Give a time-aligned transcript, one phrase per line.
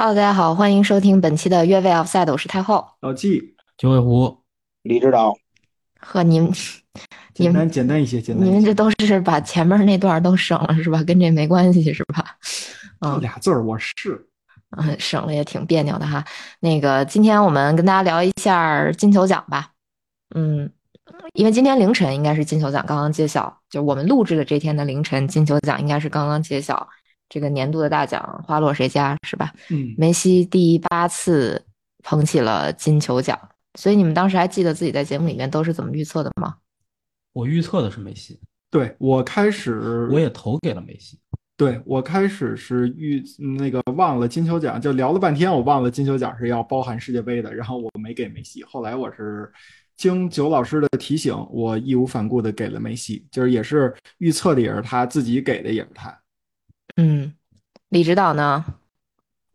[0.00, 2.86] Hello，大家好，欢迎收听本期的越位 Offside，我是太后。
[3.00, 4.38] 老纪，九尾狐，
[4.82, 5.36] 李指导，
[5.98, 6.52] 呵，你们
[7.34, 8.50] 简单简单一些，简单一些。
[8.50, 11.02] 你们这都是把前面那段都省了是吧？
[11.02, 12.24] 跟这没关系是吧？
[13.00, 13.92] 这嗯俩字儿我是
[14.76, 16.24] 嗯，省了也挺别扭的哈。
[16.60, 19.72] 那个，今天我们跟大家聊一下金球奖吧。
[20.32, 20.70] 嗯，
[21.34, 26.88] 因为今天凌晨应该是金球奖刚刚揭晓，就我们录制的这天的凌晨，金球奖应该是刚刚揭晓，
[27.28, 29.52] 这个年度的大奖花落谁家是吧？
[29.70, 31.62] 嗯，梅西第八次
[32.02, 33.38] 捧起了金球奖，
[33.78, 36.56] 所以你们当时还记得自己在节目里面都是怎么预测的吗？
[37.32, 38.40] 我预测的是梅西，
[38.70, 41.18] 对我开始我也投给了梅西。
[41.56, 43.20] 对我开始是预
[43.58, 48.62] 那个忘了金球奖，就聊了半天，我忘了金球奖是要包含世界杯的，然后我没给梅西。
[48.62, 49.52] 后来我是
[49.96, 56.16] 经九老师的提醒，我义无反顾的给了梅西，就是也是预测的也是他，自己给的也是他。
[57.00, 57.32] 嗯，
[57.90, 58.64] 李指导呢？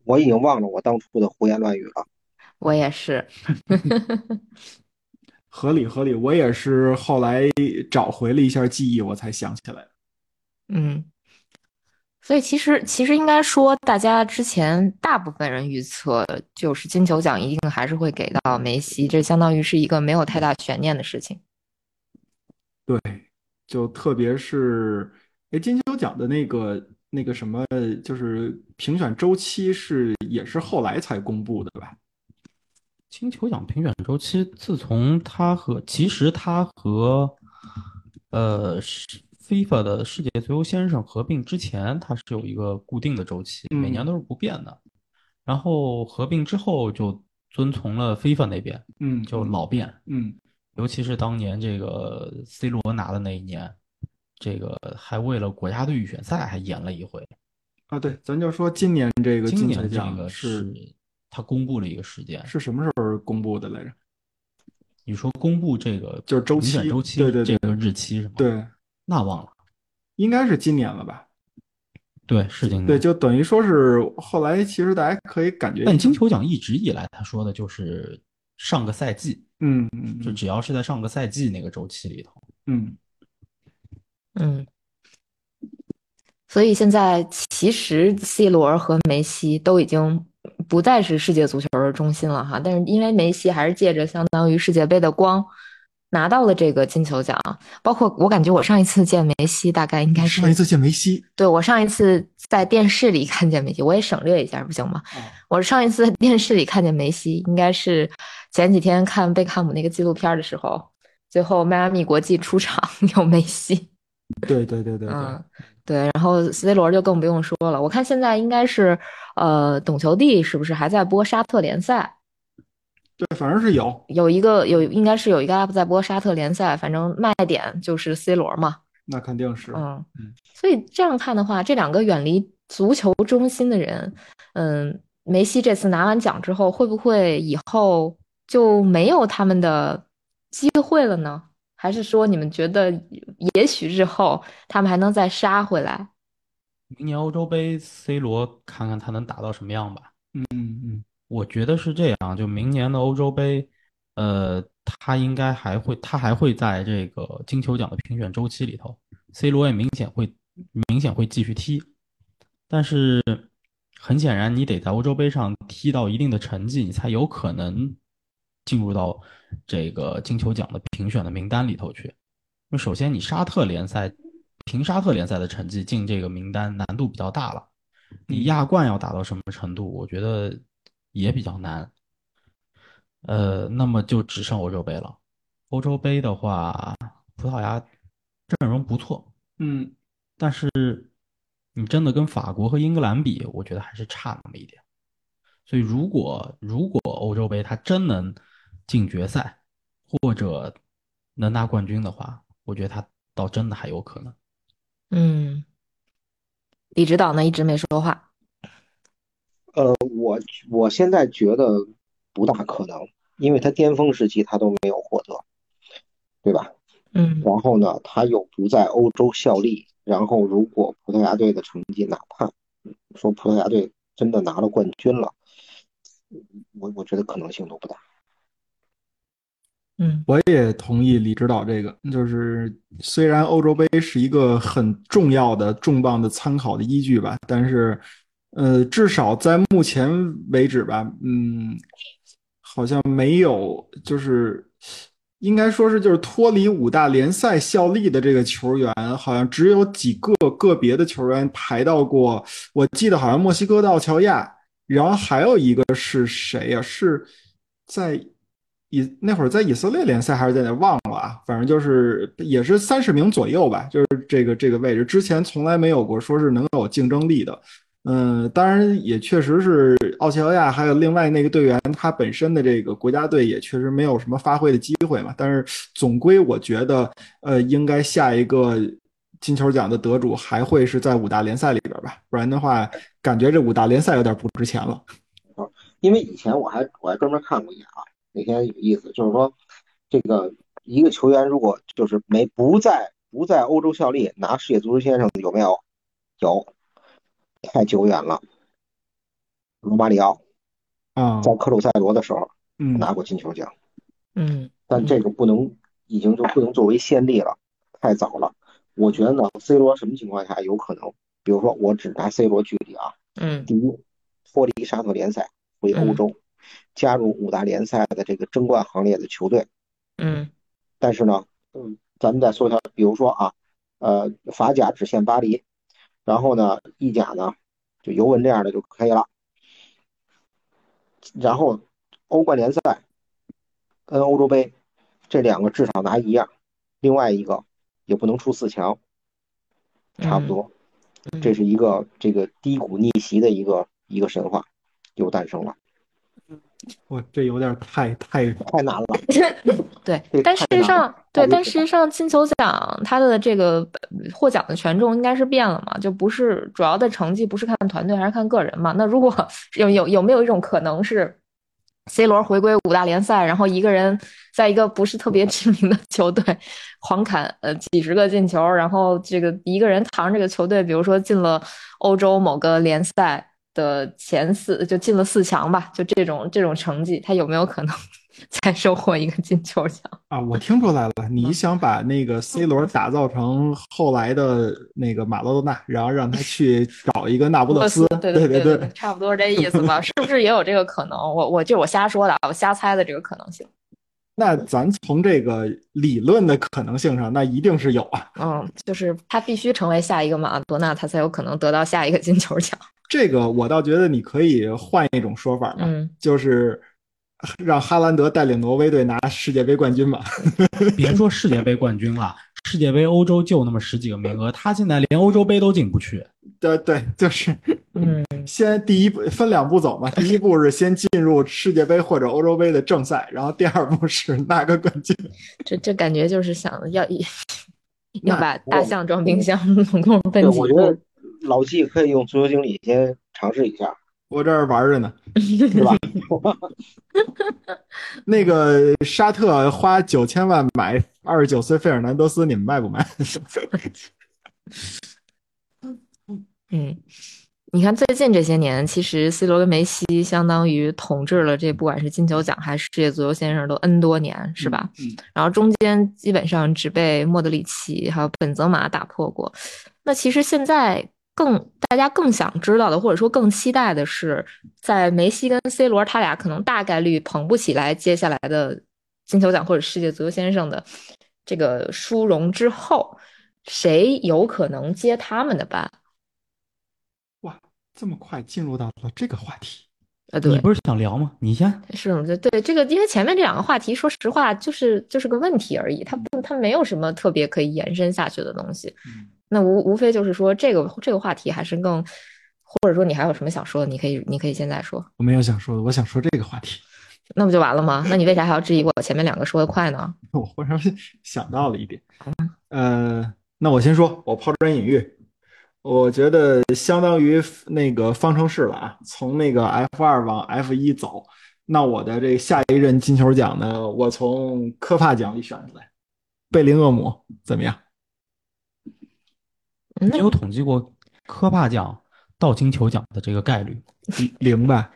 [0.04, 2.06] 我已经忘了我当初的胡言乱语了。
[2.58, 3.26] 我也是。
[5.50, 7.42] 合理合理，我也是后来
[7.90, 9.90] 找回了一下记忆，我才想起来的。
[10.68, 11.04] 嗯，
[12.22, 21.38] 所以其实其实应该说，大家之前大部分人预测就是金球奖一定还是会给到梅西，这相当于是一个没有太大悬念的事情。
[22.86, 22.98] 对，
[23.66, 25.12] 就特别是
[25.50, 27.64] 哎，金球奖的那个那个什么，
[28.02, 31.96] 就是评选周期是也是后来才公布的吧？
[33.08, 37.32] 金球奖评选周期，自从他和其实他和
[38.30, 39.06] 呃是
[39.46, 44.80] FIFA 的世界足球先生合并之前，它是有一个固定的周期，每年嗯都是不变的。
[45.44, 49.94] 然后合并之后就遵从了 FIFA 那边，嗯，就老变。
[50.06, 50.34] 嗯
[50.76, 53.72] 尤其是当年这个 C 罗拿的那一年，
[54.44, 57.26] 这个还为了国家队预选赛还演了一回。
[57.86, 60.94] 啊，对，咱就说今年这个今金球年这个奖是是
[61.30, 63.90] 他公布了一个时间，是什么时候公布的来着？
[65.04, 68.62] 你说公布这个就是周期周期对对对这个日期是吗？，对，
[69.06, 69.50] 那忘了。
[70.16, 71.26] 应该是今年了吧？
[72.26, 72.86] 对，是今年。
[72.86, 78.20] 对，就等于说是后来，其实大家可以感觉，但金球奖一直以来他说的就是
[78.56, 82.96] 上个赛季，嗯嗯嗯就只要是在上个赛季那个周期里头，嗯，
[84.34, 84.66] 嗯，
[86.48, 90.24] 所以现在其实 C 罗和梅西都已经
[90.68, 95.44] 不再是世界足球的中心了哈，但是因为梅西还是借着相当于世界杯的光
[96.10, 97.36] 拿到了这个金球奖，
[97.82, 105.02] 包括我感觉我上一次见梅西大概应该是上一次见梅西，对我上一次在电视里看见梅西，我也省略一下不行吗？
[105.12, 105.18] 啊
[105.48, 108.10] 我上一次在电视里看见梅西，应该是
[108.52, 110.90] 前几天看贝克汉姆那个纪录片的时候，
[111.30, 112.82] 最后迈阿密国际出场
[113.16, 113.90] 有梅西。
[114.46, 115.44] 对对对对对，嗯，
[115.84, 117.80] 对，然后 C 罗就更不用说了。
[117.80, 118.98] 我看现在应该是，
[119.36, 122.16] 呃，懂球帝是不是还在播沙特联赛？
[123.16, 128.78] 对，反正是有，有一个有应该是有一个 app 在播沙特联赛，反正卖点就是 C 罗嘛。
[129.06, 134.14] 那肯定是，嗯嗯，所以这样看的话，这两个远离足球中心的人，
[134.54, 140.06] 嗯，梅西这次拿完奖之后，会不会以后就没有他们的
[140.50, 141.42] 机会了呢？
[141.84, 142.90] 还是说你们觉得
[143.52, 146.08] 也许日后他们还能再杀回来？
[146.88, 150.14] 明年欧洲杯 C 罗看看他能打到什么样吧。
[150.32, 153.68] 嗯嗯我觉得是这样，就明年的欧洲杯，
[154.14, 158.98] 呃，他应该还会，他还会在这个金球奖的评选周期里头
[159.34, 160.34] ，C 罗也明显会
[160.88, 161.82] 明显会继续踢，
[162.66, 163.22] 但是
[164.00, 167.94] 很显然，你得在欧洲杯上踢到一定的成绩，你才有可能
[168.64, 169.20] 进入到
[169.66, 172.04] 这个金球奖的评选的名单里头去。
[172.08, 174.12] 因为首先，你沙特联赛
[174.64, 177.68] 凭沙特联赛的成绩进这个名单难度比较大了，
[178.26, 180.58] 你亚冠要打到什么程度，我觉得
[181.12, 181.90] 也比较难。
[183.22, 185.18] 呃，那么就只剩欧洲杯了。
[185.68, 186.94] 欧洲杯的话，
[187.36, 189.94] 葡萄牙阵容不错，嗯
[190.36, 190.68] 但是
[191.72, 194.82] 你真的跟法国和英格兰比，我觉得还是差那么一点。
[195.64, 198.34] 所以如果如果欧洲杯他真能
[198.86, 199.60] 进决赛，
[200.08, 200.74] 或者
[201.34, 204.34] 能拿冠军的话，我觉得他倒真的还有可能。
[205.10, 205.64] 嗯，
[206.90, 208.32] 李指导呢一直没说话。
[209.74, 210.38] 呃，我
[210.70, 211.86] 我现在觉得
[212.32, 213.00] 不大可能，
[213.38, 215.44] 因为他巅峰时期他都没有获得，
[216.42, 216.72] 对吧？
[217.12, 222.50] 嗯然后呢，他又不在欧洲效力，然后如果葡萄牙队的成绩，哪怕
[223.14, 225.32] 说葡萄牙队真的拿了冠军了，
[226.78, 227.96] 我我觉得可能性都不大。
[230.26, 237.98] 我也同意李指导这个，就是虽然欧洲杯是一个很重要的、重磅的参考的依据吧，但是
[238.50, 240.10] 呃，至少在目前
[240.50, 241.76] 为止吧，嗯，
[242.60, 244.64] 好像没有，就是
[245.40, 252.44] 应该说是就是脱离五大联赛效力的这个球员，好像只有几个个别的球员排到过。
[252.72, 254.50] 我记得好像墨西哥的奥乔亚，
[254.86, 256.80] 然后还有一个是谁呀？
[256.80, 257.22] 是
[257.86, 258.18] 在
[258.94, 261.40] 以那会儿在以色列联赛还是在哪忘了啊？
[261.46, 267.60] 反正就是也是三十名左右吧，就是这个这个位置，之前从来没有过说是能有竞争力的。
[268.04, 275.34] 嗯，当然也确实是奥齐奥亚，还有另外那个队员，他本身的这个国家队也确实没有什么发挥的机会嘛。
[275.38, 275.64] 但是
[275.94, 277.10] 总归我觉得，
[277.40, 278.78] 呃，应该下一个
[279.40, 282.88] 金球奖的得主还会是在五大联赛里边吧，不然的话，
[283.22, 285.02] 感觉这五大联赛有点不值钱了。
[286.00, 289.54] 因为以前我还我还专门看过一眼啊，那天有意思，就是说
[290.10, 290.52] 这个
[290.82, 295.80] 一个球员如果就是没不在不在欧洲效力，拿世界足球先生有没有？
[296.40, 296.74] 有。
[297.72, 298.42] 太久远了，
[299.80, 300.42] 罗马里奥
[301.14, 303.72] 啊，在克鲁塞罗的时候，嗯，拿过金球奖，
[304.34, 305.74] 嗯，但这个不能，
[306.06, 307.56] 已经就不能作为先例了，
[308.02, 308.54] 太早了。
[308.94, 311.10] 我觉得呢，C 罗什么情况下有可能？
[311.42, 313.98] 比如说，我只拿 C 罗举例啊，嗯，第一，
[314.52, 315.48] 脱离沙特联赛
[315.80, 316.36] 回欧洲，
[316.94, 319.66] 加入五大联赛的这个争冠行列的球队，
[320.16, 320.50] 嗯，
[320.98, 323.52] 但是呢，嗯，咱们再说一下，比如说啊，
[323.98, 325.64] 呃，法甲只限巴黎。
[326.24, 327.52] 然后呢，意甲呢，
[328.02, 329.28] 就尤文这样的就可以了。
[331.38, 331.80] 然后
[332.28, 332.80] 欧冠联赛
[334.06, 334.72] 跟欧洲杯
[335.28, 336.48] 这两个至少拿一样，
[337.00, 337.66] 另外一个
[338.06, 338.98] 也不能出四强，
[340.16, 340.70] 差不多。
[341.42, 344.66] 这是一个这个低谷逆袭的一个一个神话
[345.14, 345.76] 又诞生了。
[347.08, 349.06] 哇，这有点太太太难了。
[350.04, 353.86] 对，但事实上，对，但事实上，金球奖它的这个
[354.34, 355.96] 获奖的权重应该是变了嘛？
[355.98, 358.92] 就不是主要的成绩，不是看团队，还是看个人嘛？
[358.98, 359.34] 那如果
[359.76, 361.38] 有有有没有一种可能是
[362.10, 364.18] ，C 罗回归五大联赛，然后一个人
[364.54, 366.44] 在一个不是特别知名的球队
[367.00, 371.62] 狂砍呃几十个进球，然后这个一个人扛这个球队，比如说进了
[372.00, 373.50] 欧洲某个联赛。
[373.74, 377.94] 的前四就进了四强吧，就这种这种成绩，他有没有可能
[378.48, 380.40] 再收获一个金球奖啊？
[380.40, 390.00] 我听出来了，你想把那个 C 罗打造成后来的那个马拉多纳，然后让他去找一个那不勒斯，对对对对，差不多是这意思吧？
[390.00, 391.18] 是不是也有这个可能？
[391.18, 393.66] 我我就我瞎说的，我瞎猜的这个可能性。
[394.36, 398.28] 那咱从这个理论的可能性上，那一定是有啊。
[398.40, 402.76] 嗯，就是他必须成为下一个马拉多纳，他才有可能得到下一个金球奖。
[403.08, 405.86] 这个我倒觉得你可以换一种说法嘛，
[406.18, 406.80] 就是
[407.62, 410.20] 让哈兰德带领挪威队拿世界杯冠军嘛。
[410.96, 412.34] 别说世界杯冠军了，
[412.64, 416.26] 世界杯欧洲就那么十几个名额，他现在连欧洲杯都进不去。
[416.58, 417.54] 对对，就是，
[417.92, 425.14] 嗯，先第一步分两步走嘛，第一步是先进入世界杯或者欧洲杯的正赛，然后第二步是拿个冠军。
[425.64, 427.22] 这这感觉就是想要一
[428.22, 430.96] 要把大象装冰箱，总共分几步。
[431.44, 433.94] 老季可以用足球经理先尝试一下，
[434.28, 435.96] 我这儿玩着呢，是吧？
[438.24, 443.06] 那个沙特花九千万买二十九岁费尔南德斯，你们卖不卖？
[446.70, 446.96] 嗯，
[447.72, 454.90] 你看最近这些年，其实 C 罗跟梅西相当于统治了这不管是金球奖还是世界足球先生都 N 多年，是吧？
[454.98, 455.14] 嗯。
[455.34, 459.52] 然后中间基本上只被莫德里奇还有本泽马打破过。
[460.02, 461.08] 那其实现在。
[461.34, 464.44] 更大家更想知道的，或者说更期待的是，
[464.80, 468.82] 在梅西跟 C 罗他俩可能大概率捧不起来接下来的
[469.24, 470.84] 金球奖或者世界足球先生的
[471.44, 473.18] 这个殊荣之后，
[473.64, 475.90] 谁有可能接他们的班？
[477.40, 477.58] 哇，
[477.94, 479.86] 这么快进入到了这个话题
[480.32, 480.38] 啊？
[480.38, 481.32] 对，你不是想聊吗？
[481.40, 482.22] 你先是吗？
[482.36, 488.94] 对这个，因为前面这两个话题，说实话就是就是个问题而已，它不它没有什么特别可以延伸下去的东西。
[489.54, 492.04] 那无无非就是说，这个这个话题还是更，
[492.60, 495.06] 或者说你还有什么想说的，你可以你可以现在说。
[495.16, 496.80] 我没有想说的，我想说这个话题。
[497.36, 498.04] 那不就完了吗？
[498.08, 500.12] 那你为啥还要质疑我前面两个说的快呢？
[500.32, 500.78] 我忽然
[501.22, 502.02] 想到了一点，
[502.68, 505.16] 呃，那我先说，我抛砖引玉，
[505.82, 511.24] 我觉得相当于那个方程式了啊，从那个 F 二往 F 一走。
[511.66, 515.88] 那我的这下一任金球奖呢，我从科帕奖里选出来，
[516.50, 517.74] 贝林厄姆怎么样？
[520.12, 520.92] 你有统计过
[521.26, 521.96] 科帕奖
[522.38, 523.80] 到金球奖的这个概率？
[524.38, 524.88] 零呗？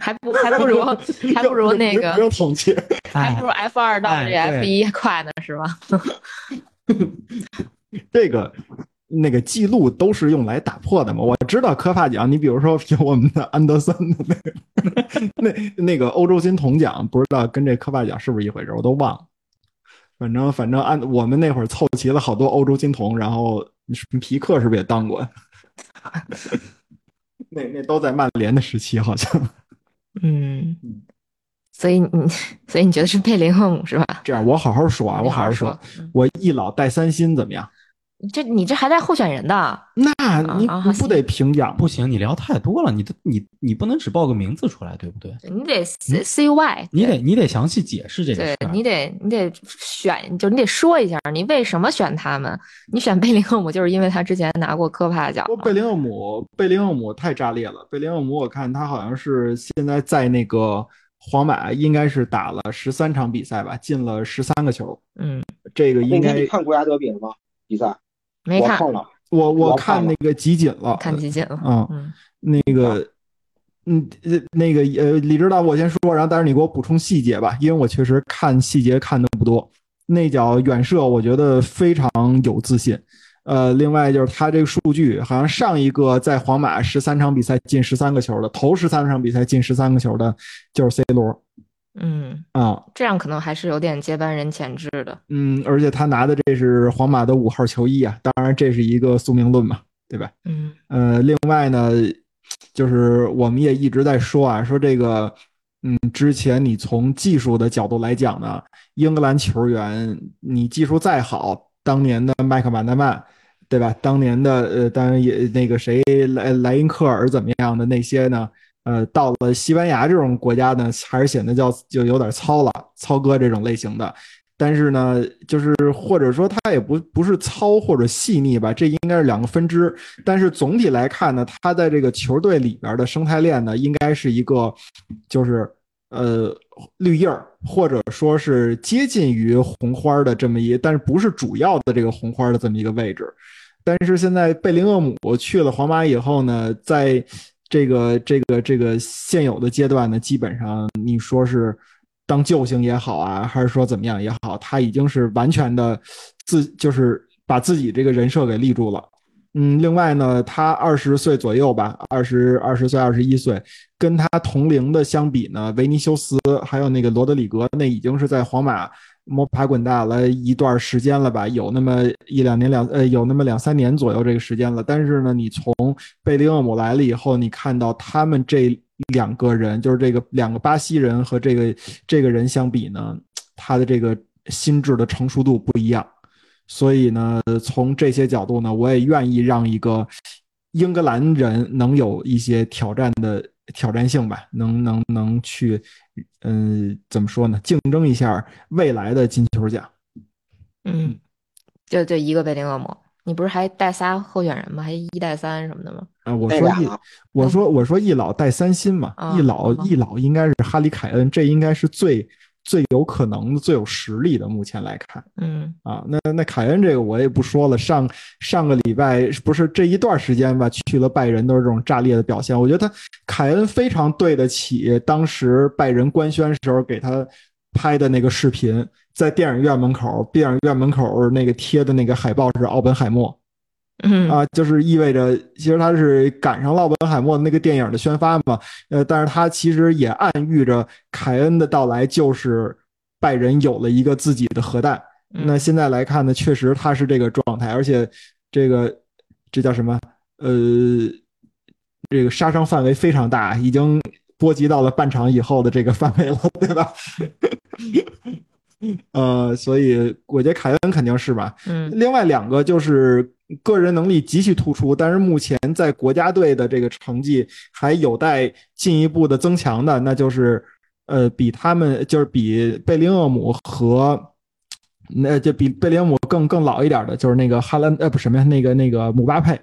[0.00, 0.82] 还不还不如
[1.34, 2.76] 还不如那个不用统计，
[3.12, 5.64] 还不如 F 二到这 F 一快呢，是吧？
[8.12, 8.52] 这个
[9.06, 11.22] 那个记录都是用来打破的嘛。
[11.22, 14.52] 我知道科帕奖，你比如说有我们的安德森的那个
[15.76, 19.24] 那那个欧洲金童奖，不知道跟这科帕奖是不是一回事，我都忘了。
[20.18, 23.64] 反正反正安我们那会儿凑齐了好多欧洲金童，然后
[24.20, 25.28] 皮克是不是也当过？
[27.50, 29.50] 那那都在曼联的时期，好像。
[30.22, 30.76] 嗯，
[31.72, 32.08] 所以你
[32.68, 34.04] 所以你觉得是贝林厄姆是吧？
[34.24, 37.68] 这样我好好说啊，我好好说说，我一老带三新怎么样？
[38.28, 39.80] 这你这还带候选人的？
[39.94, 41.76] 那你啊不得评奖？
[41.76, 45.32] 不行，你聊太多了，你的你你不能只报个名字出来，对不对？
[45.50, 48.56] 你得 C C Y，你得你得详细解释这个事儿。
[48.56, 52.58] 对你得你得选，就是你得说一下你为什么选他们。
[52.92, 55.46] 你选贝林厄姆就是因为他之前拿过科帕奖，。
[55.62, 57.86] 贝林厄姆，贝林厄姆太炸裂了。
[57.90, 60.84] 贝林厄姆，我看他好像是现在在那个
[61.18, 64.98] 皇马，应该是打了十三场比赛吧，进了十三个球。
[65.20, 65.42] 嗯，
[65.74, 67.28] 这个应该你看国家德比了吗？
[67.66, 67.96] 比赛
[68.44, 68.78] 没看，
[69.30, 71.60] 我我看那个集锦了，看集锦了。
[71.64, 73.06] 嗯，嗯那个，
[73.86, 79.70] 嗯，呃那个呃，李指导我先说，然后但是你给我补充细节吧，因为我确实看细节看的不多。
[80.06, 82.10] 那脚远射，我觉得非常
[82.44, 82.98] 有自信。
[83.44, 90.34] 呃，另外就是他这个数据，好像上一个在皇马十三场比赛进十三个球的，头十三场比赛进十三个球的，
[90.72, 91.42] 就是 C 罗
[92.00, 95.16] 嗯，啊，这样可能还是有点接班人潜质的。
[95.28, 100.30] 嗯，而且他拿的这是皇马的五号球衣啊，当然这是一个宿命论嘛，对吧？
[100.44, 101.92] 嗯呃，另外呢，
[102.72, 105.32] 就是我们也一直在说啊，说这个，
[105.82, 108.60] 嗯，之前你从技术的角度来讲呢，
[108.94, 113.22] 英格兰球员你技术再好，当年的麦克马纳曼，
[113.68, 113.94] 对吧？
[114.00, 116.02] 当年的呃，当然也那个谁
[116.34, 118.50] 莱莱因克尔怎么样的那些呢？
[118.84, 124.14] 呃，到了西班牙这种国家呢，还是显得叫就有点糙了，糙哥这种类型的。
[124.56, 129.92] 但是呢，就是或者说他也不不是糙或者细腻吧，这应该是两个分支。
[130.24, 134.72] 但是总体来看呢，他在这个球队里边的生态链呢，应该是一个
[135.28, 135.68] 就是
[136.10, 136.54] 呃
[136.98, 143.26] 绿叶儿，或者说是接近于红花的这么一，但是不是主要的这个红花的这么一个位置。
[143.82, 147.22] 但是现在贝林厄姆去了皇马以后呢，在
[147.68, 151.76] 这个这个这个现有的阶段呢，基本上你说是
[152.26, 156.00] 当救星也好啊，还是说怎么样也好，他已经是完全的
[156.46, 159.02] 自就是把自己这个人设给立住了。
[159.56, 163.62] 嗯，另外呢，他二十岁左右吧，二十二十岁、二十一岁，
[163.96, 168.90] 跟他同龄的相比呢，维尼修斯还有那个罗德里格，那已经是在皇马
[169.24, 174.82] 摸爬滚打了一段时间了吧，有那么一两年两呃，有那么两三年左右这个时间了。
[174.82, 175.74] 但是呢，你从
[176.22, 178.78] 贝林厄姆来了以后，你看到他们这
[179.12, 181.74] 两个人，就是这个两个巴西人和这个
[182.06, 183.16] 这个人相比呢，
[183.56, 184.16] 他的这个
[184.46, 186.06] 心智的成熟度不一样。
[186.66, 190.06] 所以呢，从这些角度呢，我也愿意让一个
[190.72, 195.82] 英格兰人能有一些挑战的挑战性吧，能能能去，
[196.42, 197.60] 嗯、怎么说呢？
[197.64, 199.88] 竞争一下未来的金球奖。
[200.84, 201.18] 嗯，
[201.86, 204.82] 就就一个贝林厄姆，你不是还带仨候选人吗？
[204.82, 206.06] 还一带三什么的吗？
[206.24, 206.88] 啊，我说一
[207.32, 212.28] 我说我说一老带三新嘛，啊一老啊一老应该是哈里凯恩，这应该是最
[212.64, 214.48] 最有可能的、最有实力的。
[214.48, 218.08] 目前来看嗯啊，那那凯恩这个我也不说了，上
[218.40, 222.58] 上个礼拜不是这一段时间吧，去了拜仁都是这种炸裂的表现。
[222.58, 222.94] 我觉得他
[223.26, 227.26] 凯恩非常对得起当时拜仁官宣时候给他
[227.72, 233.36] 拍的那个视频，在电影院门口，电影院门口那个贴的那个海报是奥本海默。
[234.02, 238.58] 嗯啊，就是意味着其实他是赶上了奥本海默那个电影的宣发嘛，
[238.90, 242.76] 呃，但是他其实也暗喻着凯恩的到来就是
[243.20, 245.00] 拜仁有了一个自己的核弹。
[245.36, 248.08] 嗯那现在来看呢，确实他是这个状态，而且
[248.50, 248.94] 这个
[249.50, 249.98] 这叫什么？
[250.38, 250.50] 呃，
[252.10, 254.00] 这个杀伤范围非常大，已经
[254.38, 256.92] 波及到了半场以后的这个范围了，对吧？
[259.12, 261.54] 呃，所以我觉得凯恩肯定是吧。
[261.66, 263.28] 嗯另外两个就是
[263.62, 270.64] 个人能力极其突出，但是目前在国家队的这个成绩还有待进一步的增强的，那就是
[271.06, 274.20] 呃，比他们就是比贝林厄姆和
[275.08, 279.58] 那就比贝林厄姆更更老一点的，就是那个哈兰呃不什么呀，那个那个姆巴佩。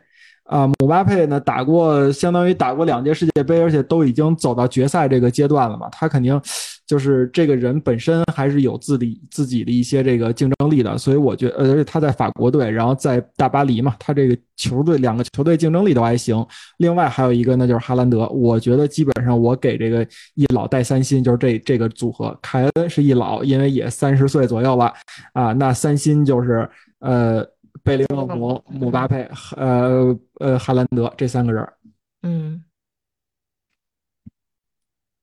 [0.51, 5.87] 啊，姆巴佩呢打过，相当于打过两届世界杯，而且都已经走到决赛这个阶段了嘛。
[5.89, 6.39] 他肯定
[6.85, 16.45] 就是这个人本身还是有自己自己的一些这个竞争力的，所以我觉得，而且他在法国队，然后在大巴黎嘛，他这个球队两个球队竞争力都还行。
[16.79, 20.05] 另外还有一个那就是哈兰德，我觉得基本上我给这个
[20.35, 22.37] 一老带三新，就是这这个组合。
[22.41, 24.91] 凯恩是一老，因为也三十岁左右了
[25.31, 27.41] 啊，那三新就是呃
[27.83, 31.73] 贝林厄姆、姆巴佩、呃呃哈兰德这三个人。
[32.21, 32.63] 嗯，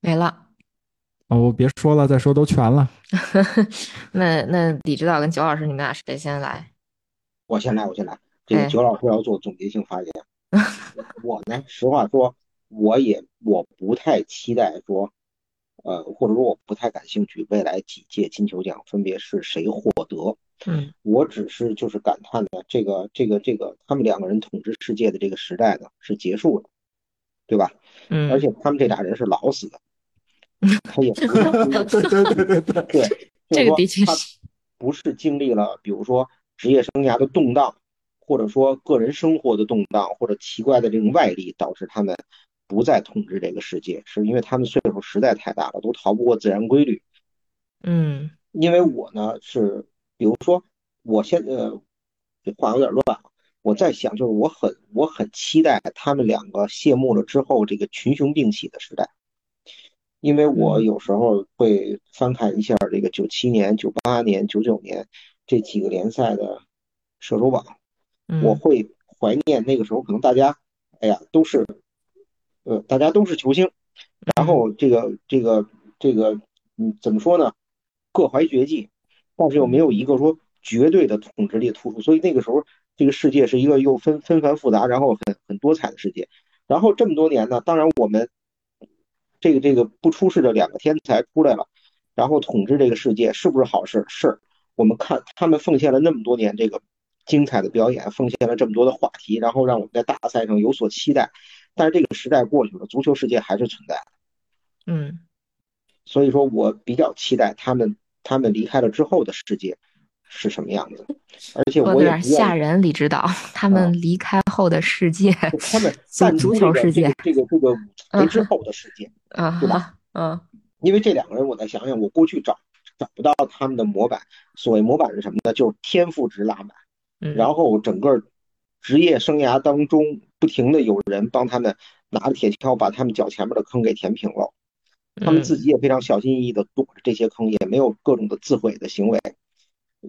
[0.00, 0.46] 没了。
[1.28, 2.88] 哦，我别说了，再说都全了。
[4.12, 6.72] 那那李指导跟九老师，你们俩谁先来？
[7.46, 8.18] 我先来，我先来。
[8.46, 10.12] 这个九老师要做总结性发言。
[11.22, 12.34] 我呢，实话说，
[12.68, 15.12] 我也我不太期待说，
[15.84, 20.38] 呃，或者说我不太感兴趣，未来几届金球奖分别是谁获得。
[20.66, 26.64] 嗯，我只是就是感叹的，这个这个这个他们两个人统治世界的这个时代呢是结束了，
[27.46, 27.72] 对吧？
[28.08, 29.78] 嗯，而且他们这俩人是老死的。
[30.82, 34.38] 他也不是，对对对对对对， 这个的确是，
[34.76, 37.76] 不是经历了，比如说职业生涯的动荡，
[38.18, 42.16] 或者说个人生活的动荡，或者奇怪的这种外力导致他们
[42.66, 47.00] 不再统治这个世界，是因为他们岁数实在太大了，都逃不过自然规律。
[47.84, 49.86] 嗯，因为我呢是，
[50.18, 50.62] 比如说
[51.02, 51.80] 我现呃，
[52.42, 53.20] 这话有点乱，
[53.62, 59.08] 我在想，就是我很我很期待他们两个谢幕了之后，这个群雄并起的时代。
[60.20, 65.06] 因为我有时候会翻看一下这个九七年、九八年、九九年
[65.46, 66.62] 这几个联赛的
[67.20, 67.64] 射手榜，
[68.42, 70.58] 我会怀念那个时候，可能大家，
[70.98, 71.64] 哎呀，都是，
[72.64, 73.70] 呃，大家都是球星，
[74.34, 75.68] 然后这个这个
[76.00, 76.40] 这个，
[76.76, 77.52] 嗯，怎么说呢？
[78.10, 78.90] 各怀绝技，
[79.38, 82.66] 但是又没有一个说绝对的统治力突出，所以那个时候
[82.96, 86.28] 这个世界是一个又纷纷繁复杂，然后很很多彩的世界。
[86.66, 88.28] 然后这么多年呢，当然我们。
[89.40, 91.68] 这个这个不出世的两个天才出来了，
[92.16, 94.04] 然后统治这个世界是不是好事？
[94.08, 94.40] 是。
[94.74, 96.82] 我们看他们奉献了那么多年这个
[97.24, 101.30] 精彩的表演，奉献了这么多的话题，然后让我们在大赛上有所期待。
[101.76, 104.92] 但是这个时代过去了，足球世界还是存在的。
[104.92, 105.20] 嗯。
[106.04, 107.96] 所以说我比较期待他们
[108.28, 109.74] 他们离开了之后的世界
[110.28, 111.06] 是什么样子。
[111.54, 117.76] 而且我有点吓人，李指导，他们离开后的世界，他们在足球世界这个这个舞
[118.10, 119.10] 台之后的世界。
[119.30, 119.94] 啊，对吧？
[120.12, 120.38] 嗯，
[120.82, 122.58] 因为这两个人，我再想想，我过去找
[122.98, 124.20] 找不到他们的模板。
[124.56, 125.54] 所谓模板是什么呢？
[125.54, 128.22] 就是天赋值拉满，然后整个
[128.82, 131.74] 职业生涯当中，不停的有人帮他们
[132.10, 134.52] 拿着铁锹把他们脚前面的坑给填平了。
[135.18, 139.20] 他们自己也非常小心翼翼的躲着这些坑，也没有各种的自毁的行为。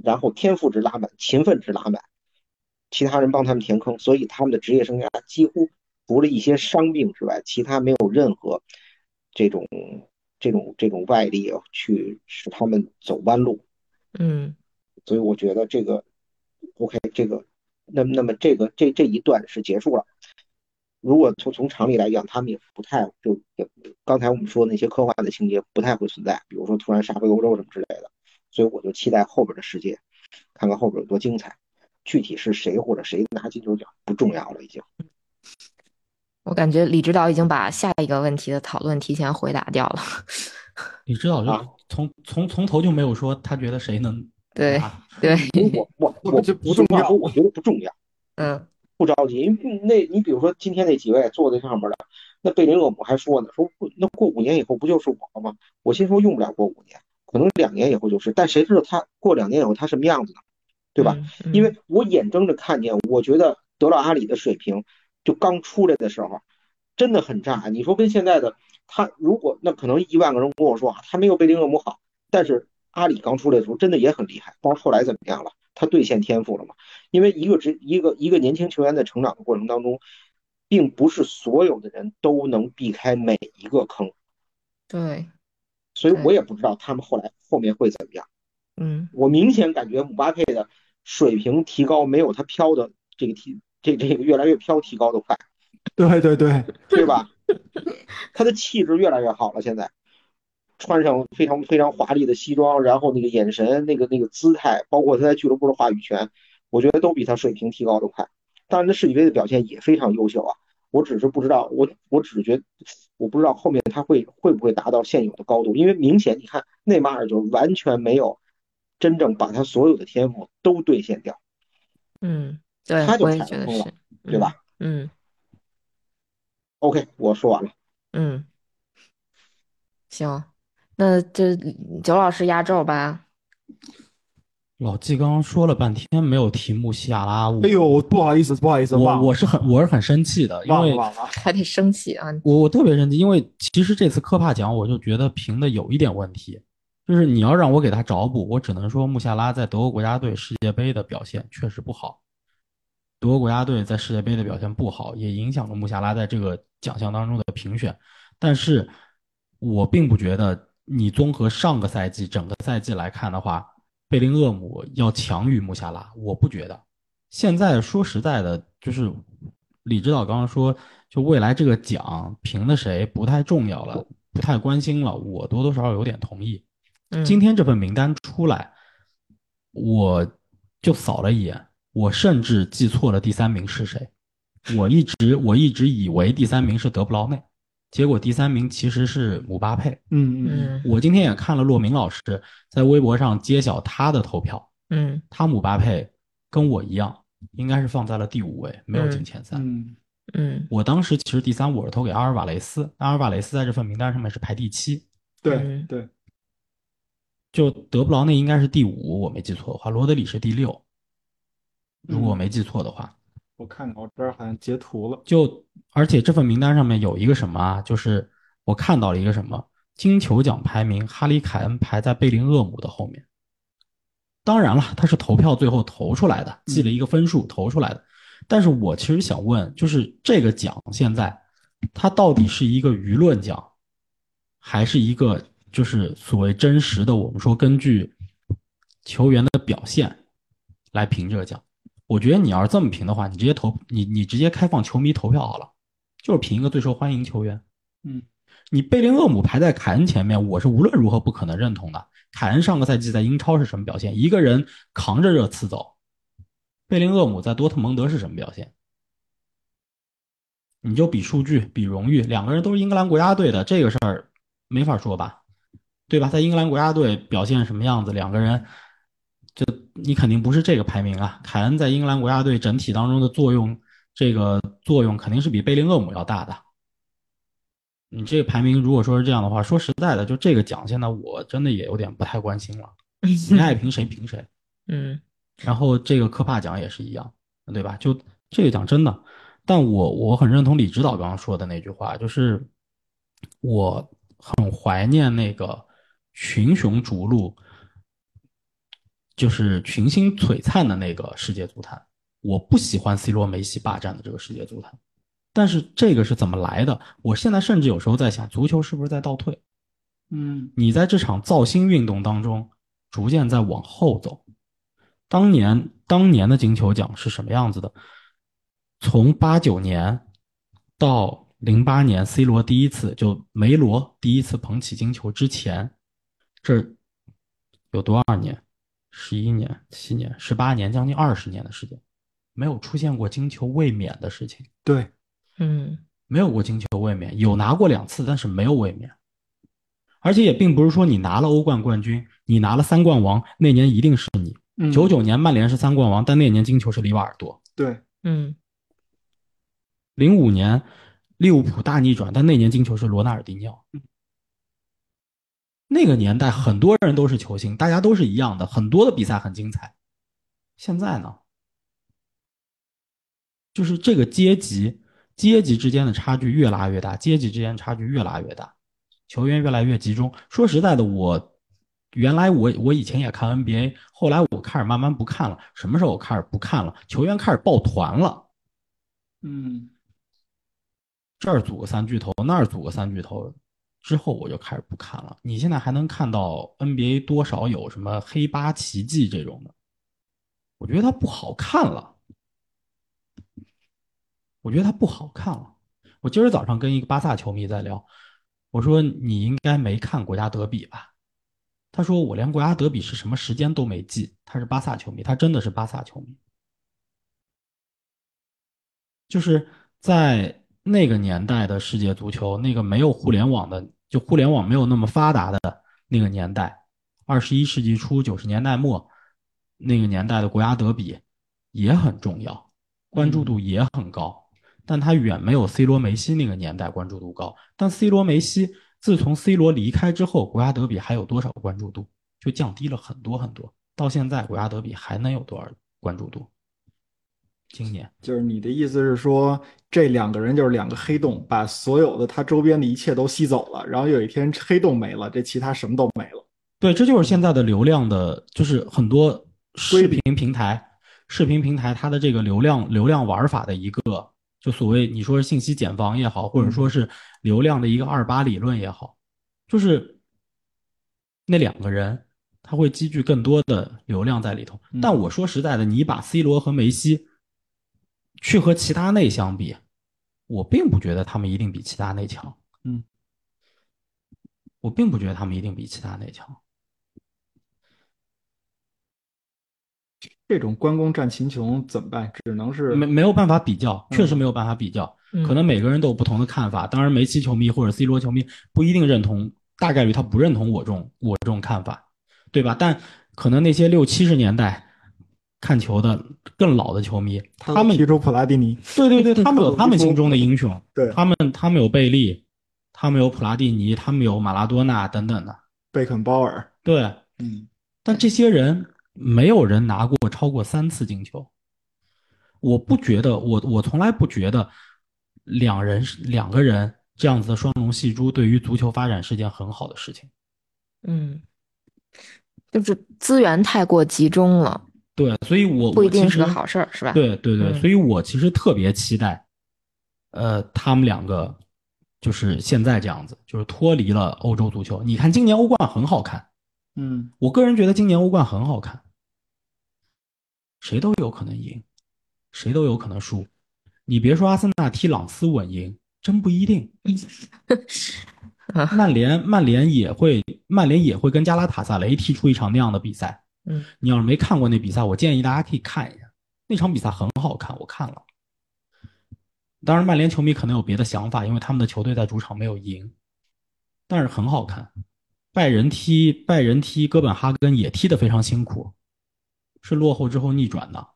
[0.03, 2.03] 然后天赋值拉满，勤奋值拉满，
[2.91, 5.69] 其他人帮他们填坑，所以他们的职业生涯几乎
[6.07, 8.61] 除了一些伤病之外，其他没有任何。
[9.31, 9.67] 这种
[10.39, 13.63] 这种这种外力啊，去使他们走弯路，
[14.17, 14.55] 嗯，
[15.05, 16.03] 所以我觉得这个
[16.77, 17.45] OK，这个
[17.85, 20.07] 那那么这个这这一段是结束了。
[21.01, 23.67] 如果从从常理来讲，他们也不太就也
[24.05, 28.09] 刚才我们说那些科幻的情节不太会存在，比如说突然杀回欧洲什么之类的。
[28.51, 29.99] 所以我就期待后边的世界，
[30.53, 31.55] 看看后边有多精彩。
[32.03, 34.81] 具体是谁或者谁拿金球奖不重要了，已经。
[36.43, 40.01] 我感觉李指导已经把下一个问题的讨论提前回答掉了。
[41.05, 41.51] 李指导就
[41.89, 44.81] 从从从头就没有说他觉得谁能对
[45.21, 45.37] 对，
[45.75, 47.93] 我 我我这不重要，我觉得不重要。
[48.35, 48.67] 嗯，
[48.99, 51.95] 不着急，因为那你比如说今天那几位坐在上面的，
[52.41, 55.55] 那贝林厄姆还说呢，说那过五年以后不就是我了吗？
[55.81, 60.39] 我心说用不了过五年，可能两年以后就是，但谁知道他过两年以后他什么样子呢？
[60.93, 61.17] 对吧？
[61.53, 64.83] 因为我眼睁着看见，我觉得德劳阿里的水平。
[65.25, 66.39] 就刚出来的时候，
[66.95, 67.67] 真的很炸。
[67.71, 68.55] 你说跟现在的
[68.87, 71.99] 他，如果那可能一万个人跟我说啊，他没有贝林厄姆好，
[72.31, 74.55] 但是阿里刚出来的时候真的也很厉害。
[74.61, 75.51] 但是后来怎么样了？
[75.79, 76.75] 他兑现天赋了嘛？
[77.09, 80.01] 因为一个职一个一个年轻球员在成长的过程当中，
[80.67, 84.11] 并不是所有的人都能避开每一个坑。
[84.89, 85.29] 对，
[85.93, 88.27] 所以我也不知道他们后来后面会怎么样。
[88.75, 90.67] 嗯，我明显感觉姆巴佩的
[91.05, 93.61] 水平提高没有他飘的这个提。
[93.81, 95.37] 这这个越来越飘，提高的快，
[95.95, 97.29] 对对对，对吧？
[98.35, 99.89] 他的气质越来越好了，现在
[100.79, 106.31] 穿上非常非常华丽的西装，然后那个眼神、那个那个姿态，包括他在俱乐部的话语权，
[106.71, 108.27] 我觉得都比他水平提高的快。
[108.67, 110.55] 当然，他世界杯的表现也非常优秀啊。
[110.89, 112.63] 我只是不知道，我我只是觉得，
[113.17, 118.39] 我不知道后面他会会不会达到现有的高度，因为明显你看内马尔就完全没有
[118.99, 121.39] 真正把他所有的天赋都兑现掉。
[122.21, 122.59] 嗯。
[122.85, 124.63] 对他就踩空了，对吧？
[124.79, 125.11] 嗯。
[126.79, 127.69] OK，我说完了。
[128.13, 128.47] 嗯。
[130.09, 130.43] 行，
[130.99, 131.55] 那这
[132.03, 133.27] 九老师压轴吧。
[134.79, 140.97] 老纪刚刚说了半天没有提穆西亚拉，哎呦，不好意思，不好意思，我我是很我是很生气的，因为
[141.31, 142.27] 还得生气啊！
[142.43, 146.61] 我我特别生气，因为其实这次科帕奖我就觉得评的有一点问题，
[147.07, 152.19] 就是你要让我给他找补，我只能说穆夏拉在德国国家队世界杯的表现确实不好。
[153.21, 157.97] 德国国家队在世界杯的表现不好，也影响了穆夏拉在这个奖项当中的评选。
[158.37, 158.89] 但是，
[159.59, 163.65] 我并不觉得你综合上个赛季整个赛季来看的话，
[164.07, 166.83] 贝林厄姆要强于穆夏拉，我不觉得。
[167.29, 169.13] 现在说实在的，就是
[169.83, 170.75] 李指导刚刚说，
[171.07, 176.65] 就未来这个奖评的谁不太重要了，不太关心了，我多多少少有点同意。
[177.11, 178.71] 嗯今天这份名单出来，
[179.71, 180.31] 我
[180.81, 184.09] 就扫了一眼，我甚至记错了第三名是谁。
[184.75, 187.41] 我一直我一直以为第三名是德布劳内，
[187.91, 189.89] 结果第三名其实是姆巴佩。
[190.11, 190.47] 嗯嗯。
[190.49, 190.83] 嗯。
[190.85, 192.21] 我今天也看了骆明老师
[192.69, 195.21] 在微博上揭晓他的投票，嗯。
[195.29, 196.09] 他姆巴佩
[196.49, 197.23] 跟我一样，
[197.53, 199.59] 应该是放在了第五位，没有进前三。
[199.61, 199.95] 嗯。
[200.33, 200.67] 嗯。
[200.69, 205.07] 我当时其实第三我是投给阿尔瓦雷斯，阿尔瓦雷斯在这份名单上面是排第七，
[205.41, 205.85] 对嗯。
[205.87, 206.07] 对，
[207.51, 210.85] 就德布劳内应该是第五，我没记错的话，罗德里是第六，
[212.03, 213.15] 如果我没记错的话。
[213.59, 215.21] 我看看，我这儿好像截图了。
[215.25, 218.27] 就而且这份名单上面有一个什么啊，就是
[218.63, 223.25] 我看到了一个什么金球奖排名，哈里凯恩排在贝林厄姆的后面。
[224.45, 228.01] 当然了，他是投票最后投出来的，记了一个分数投出来的。
[228.47, 231.37] 但是我其实想问，就是这个奖现在
[231.93, 233.61] 它到底是一个舆论奖，
[234.57, 237.13] 还是一个就是所谓真实的？
[237.13, 238.15] 我们说根据
[239.03, 240.23] 球员的表现
[240.93, 241.61] 来评这个奖。
[242.09, 245.71] 我觉得你要是这么评的话，你直接投你你直接开放球迷投票好了，
[246.23, 247.61] 就是评一个最受欢迎球员。
[248.01, 248.23] 嗯，
[248.71, 252.07] 你贝林厄姆排在凯恩前面，我是无论如何不可能认同的。
[252.31, 254.17] 凯恩上个赛季在英超是什么表现？
[254.17, 255.97] 一个人扛着热刺走。
[256.87, 258.73] 贝林厄姆在多特蒙德是什么表现？
[260.81, 264.31] 你就比数据、比荣誉，两个人都是英格兰国家队的，这个事儿
[264.67, 265.43] 没法说吧？
[266.07, 266.27] 对吧？
[266.27, 268.65] 在英格兰国家队表现什么样子，两个人。
[269.55, 271.39] 就你肯定不是这个排名啊！
[271.43, 273.77] 凯恩在英格兰国家队整体当中的作用，
[274.13, 276.55] 这个作用肯定是比贝林厄姆要大的。
[278.09, 282.89] 你这个排名如果说是这样的话，说实在的，就这个奖现在我真的也有点不太关心了。
[283.21, 284.45] 你爱评谁评谁。
[284.87, 285.19] 嗯
[285.57, 287.33] 然后这个科帕奖也是一样，
[287.73, 287.97] 对吧？
[287.97, 288.17] 就
[288.49, 289.23] 这个奖真的，
[289.65, 292.65] 但我我很认同李指导刚刚说的那句话，就是
[293.59, 295.85] 我很怀念那个
[296.33, 297.53] 群雄逐鹿。
[299.39, 302.05] 就是群星璀璨的那个世界足坛，
[302.41, 304.99] 我不喜欢 C 罗、梅西霸占的这个世界足坛，
[305.53, 306.99] 但是这个是怎么来的？
[307.21, 309.61] 我现在甚至有时候在想，足球是不是在倒退？
[310.29, 312.69] 嗯，你在这场造星运动当中，
[313.11, 314.43] 逐渐在往后走。
[315.29, 317.93] 当年当年的金球奖是什么样子的？
[318.99, 320.27] 从八九年
[320.97, 325.89] 到零八年，C 罗第一次就梅罗第一次捧起金球之前，
[326.61, 326.85] 这
[327.91, 328.61] 有多少年？
[329.21, 331.99] 十一年、七年、十八年，将近二十年的时间，
[332.53, 334.65] 没有出现过金球卫冕的事情。
[334.85, 335.11] 对，
[335.57, 339.11] 嗯没有过金球卫冕，有拿过两次，但是没有卫冕。
[340.21, 344.55] 而且也并不是说你拿了欧冠冠军，你拿了三冠王，那年一定是你。
[344.77, 347.61] 嗯九九年曼联是三冠王，但那年金球是里瓦尔多。
[347.75, 348.55] 对，嗯
[350.15, 350.81] 零五年
[351.35, 353.83] 利物浦大逆转，但那年金球是罗纳尔迪尼奥。
[355.91, 359.95] 那个年代很多人都是球星，大家都是一样的，很多的比赛很精彩。
[360.77, 361.35] 现在呢，
[363.73, 365.01] 就是这个阶级
[365.35, 368.75] 阶级之间的差距越拉越大，阶级之间差距越拉越大，
[369.27, 370.31] 球员越来越集中。
[370.47, 371.59] 说实在的，我
[372.13, 375.57] 原来我我以前也看 NBA，后来我开始慢慢不看了。
[375.73, 376.95] 什么时候我开始不看了？
[377.07, 378.47] 球员开始抱团了。
[379.41, 379.89] 嗯
[381.39, 383.53] 这儿组个三巨头，那儿组个三巨头，
[384.01, 385.37] 之后我就开始不看了。
[385.41, 389.73] 你现在还能看到 NBA 多少有什么黑八奇迹这种的，
[390.77, 392.15] 我觉得它不好看了。
[394.61, 395.75] 我觉得它不好看了。
[396.21, 398.05] 我今儿早上跟一个巴萨球迷在聊，
[398.71, 401.13] 我说你应该没看国家德比吧？
[401.91, 404.35] 他说我连国家德比是什么时间都没记。
[404.45, 406.37] 他是巴萨球迷，他真的是巴萨球迷。
[409.27, 409.67] 就是
[409.99, 410.58] 在
[410.89, 415.59] 那个年代的世界足球，那个没有互联网的，就互联网没有那么发达的
[416.07, 416.75] 那个年代，
[417.25, 419.07] 二十一世纪初九十年代末
[419.77, 421.19] 那个年代的国家德比
[421.71, 422.71] 也很重要，
[423.09, 424.43] 关注度也很高，
[424.85, 427.55] 但它远没有 C 罗、梅西那个年代关注度高。
[427.77, 432.09] 但 C 罗、梅西自从 C 罗离开之后，国家德比还有多少关注度？
[432.39, 433.73] 就降低了很多很多。
[433.95, 436.49] 到现在，国家德比还能有多少关注度？
[437.69, 438.09] 今年。
[438.21, 446.45] 就是你的意思是说，这两个人就是两个黑洞，把所有的他周边的一切都吸走了，然后有一天黑洞没了，这其他什么都没了。
[446.79, 450.81] 对，这就是现在的流量的，就是很多视频平台
[451.27, 454.01] 视频平台它的这个流量流量玩法的一个，
[454.59, 457.07] 就所谓你说是信息茧房也好，或者说是
[457.41, 459.17] 流量的一个二八理论也好，
[459.67, 460.19] 就是
[461.45, 462.25] 那两个人
[462.63, 464.79] 他会积聚更多的流量在里头。
[464.93, 467.25] 嗯但我说实在的，你把 C 罗和梅西
[468.41, 469.75] 去和其他内相比，
[470.47, 472.55] 我并不觉得他们一定比其他内强。
[472.83, 473.03] 嗯，
[474.81, 476.47] 我并不觉得他们一定比其他内强。
[480.47, 482.31] 这种关公战秦琼怎么办？
[482.43, 485.05] 只能是没没有办法比较，嗯确实没有办法比较。
[485.31, 486.87] 嗯可能每个人都有不同的看法。
[486.87, 492.09] 当然，梅西球迷或者 C 罗球迷不一定认同，大概率他不认同我这种我这种看法，
[492.51, 492.75] 对吧？
[492.77, 492.99] 但
[493.35, 494.88] 可能那些六七十年代
[495.61, 496.23] 看球的
[496.57, 501.11] 更老的球迷，他们提出普拉蒂尼，对对对， 他们有他们心中的英雄，对。
[501.11, 502.45] 他们他们有贝利，
[502.93, 505.55] 他们有普拉蒂尼，他们有马拉多纳等等的，
[505.91, 507.01] 贝肯鲍尔，对。
[507.39, 507.67] 嗯，
[508.03, 511.45] 但这些人没有人拿过超过三次进球。
[512.61, 514.69] 我不觉得，我我从来不觉得
[515.45, 520.29] 两人两个人这样子的双龙戏珠对于足球发展是件很好的事情。
[521.03, 521.41] 嗯，
[522.71, 524.81] 就是资源太过集中了，
[525.19, 527.11] 对，所以我不一定是个好事儿，是吧？
[527.11, 529.45] 对对对，嗯所以我其实特别期待，
[530.31, 531.53] 呃，他们两个
[532.21, 535.03] 就是现在这样子，就是脱离了欧洲足球。
[535.03, 536.47] 你看今年欧冠很好看，
[536.95, 539.01] 嗯，我个人觉得今年欧冠很好看，
[540.79, 541.83] 谁都有可能赢，
[542.53, 543.45] 谁都有可能输。
[544.05, 546.89] 你别说阿森纳踢朗斯稳赢，真不一定。
[548.95, 553.43] 曼联曼联也会曼联也会跟加拉塔萨雷踢出一场那样的比赛。
[553.65, 556.31] 嗯，你要是没看过那比赛，我建议大家可以看一下，
[556.67, 558.23] 那场比赛很好看，我看了。
[559.85, 563.13] 当然，曼联球迷可能有别的想法，因为他们的球队在主场没有赢，
[564.07, 564.91] 但是很好看。
[565.51, 568.93] 拜仁踢拜仁踢哥本哈根也踢得非常辛苦，
[569.81, 571.07] 是落后之后逆转的。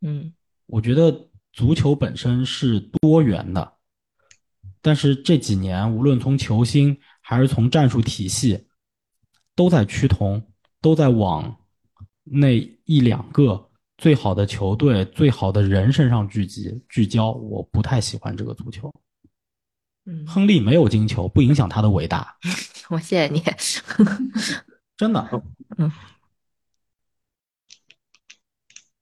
[0.00, 0.32] 嗯。
[0.66, 3.74] 我觉得足球本身是多元的，
[4.80, 8.66] 但是这几年无论从球星还是从战术体系，
[9.54, 10.53] 都在趋同，
[10.84, 11.56] 都在往
[12.24, 17.30] 那一两个最好的球队、最好的人身上聚集聚焦。
[17.30, 18.92] 我不太喜欢这个足球。
[20.04, 22.36] 嗯，亨利没有金球，不影响他的伟大，
[22.90, 23.42] 我谢谢你。
[24.94, 25.42] 真的。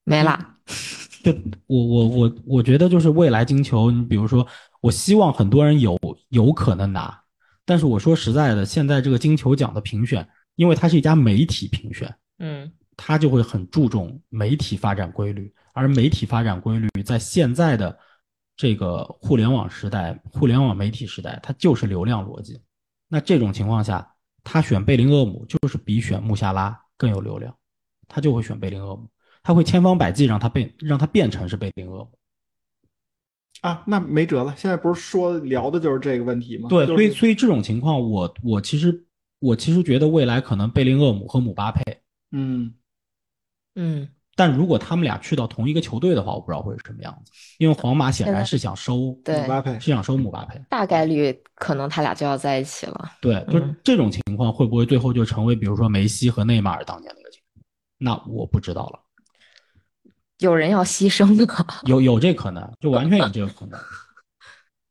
[0.04, 0.58] 没啦。
[1.24, 1.32] 就
[1.66, 4.46] 我我我我觉得就是未来金球，你比如说，
[4.80, 7.24] 我希望很多人有有可能拿，
[7.64, 17.98] 但是我说实在的，现在这个金球奖的评选，因为它是一家媒体评选，嗯它就会很注重媒体发展规律，而媒体发展规律在现在的
[18.56, 22.60] 这个互联网时代、互联网媒体时代，它就是流量逻辑。
[23.08, 27.54] 那这种情况下，他选贝林厄姆就是比选穆夏拉更有流量，
[28.08, 29.08] 他就会选贝林厄姆，
[29.42, 32.10] 他会千方百计让他变让他变成是贝林厄姆。
[33.62, 34.54] 啊，那没辙了。
[34.56, 36.68] 现在不是说聊的就是这个问题吗？
[36.68, 39.04] 对，就是所以所以这种情况，我我其实
[39.42, 41.82] 我其实觉得未来可能贝林厄姆和姆巴佩，
[42.30, 42.72] 嗯，
[43.74, 47.32] 嗯但如果他们俩去到同一个球队的话，我不知道会是什么样子。
[47.58, 50.58] 因为皇马显然是想收，姆巴佩是想收姆巴佩。
[50.70, 53.10] 大概率可能他俩就要在一起了。
[53.20, 57.64] 对，就嗯这种情况会不会最后就成为比如说梅西和内马尔当年那个情况？
[57.98, 59.00] 那我不知道了，
[60.38, 61.46] 有人要牺牲的。
[61.84, 63.78] 有有这可能，就完全有这个可能。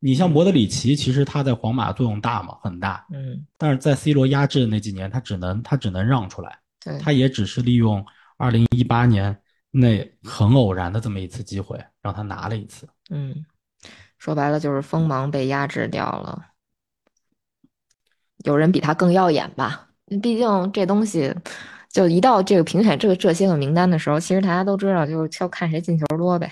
[0.04, 6.58] 你像博德里奇，其实他在皇马作用大嘛，很大，嗯，但是在 C 罗压制的那几年，他只能他只能让出来。
[6.84, 8.04] 对，他也只是利用
[8.38, 12.90] 二零一八年那很偶然的这么一次机会，让他拿了一次。
[13.12, 13.46] 嗯，
[14.18, 16.48] 说白了就是锋芒被压制掉了。
[18.44, 19.90] 有人比他更耀眼吧？
[20.24, 21.32] 毕竟这东西，
[21.92, 26.52] 就一到这个评选这个这些个名单的时候，其实大家都知道，就是就看谁进球多呗。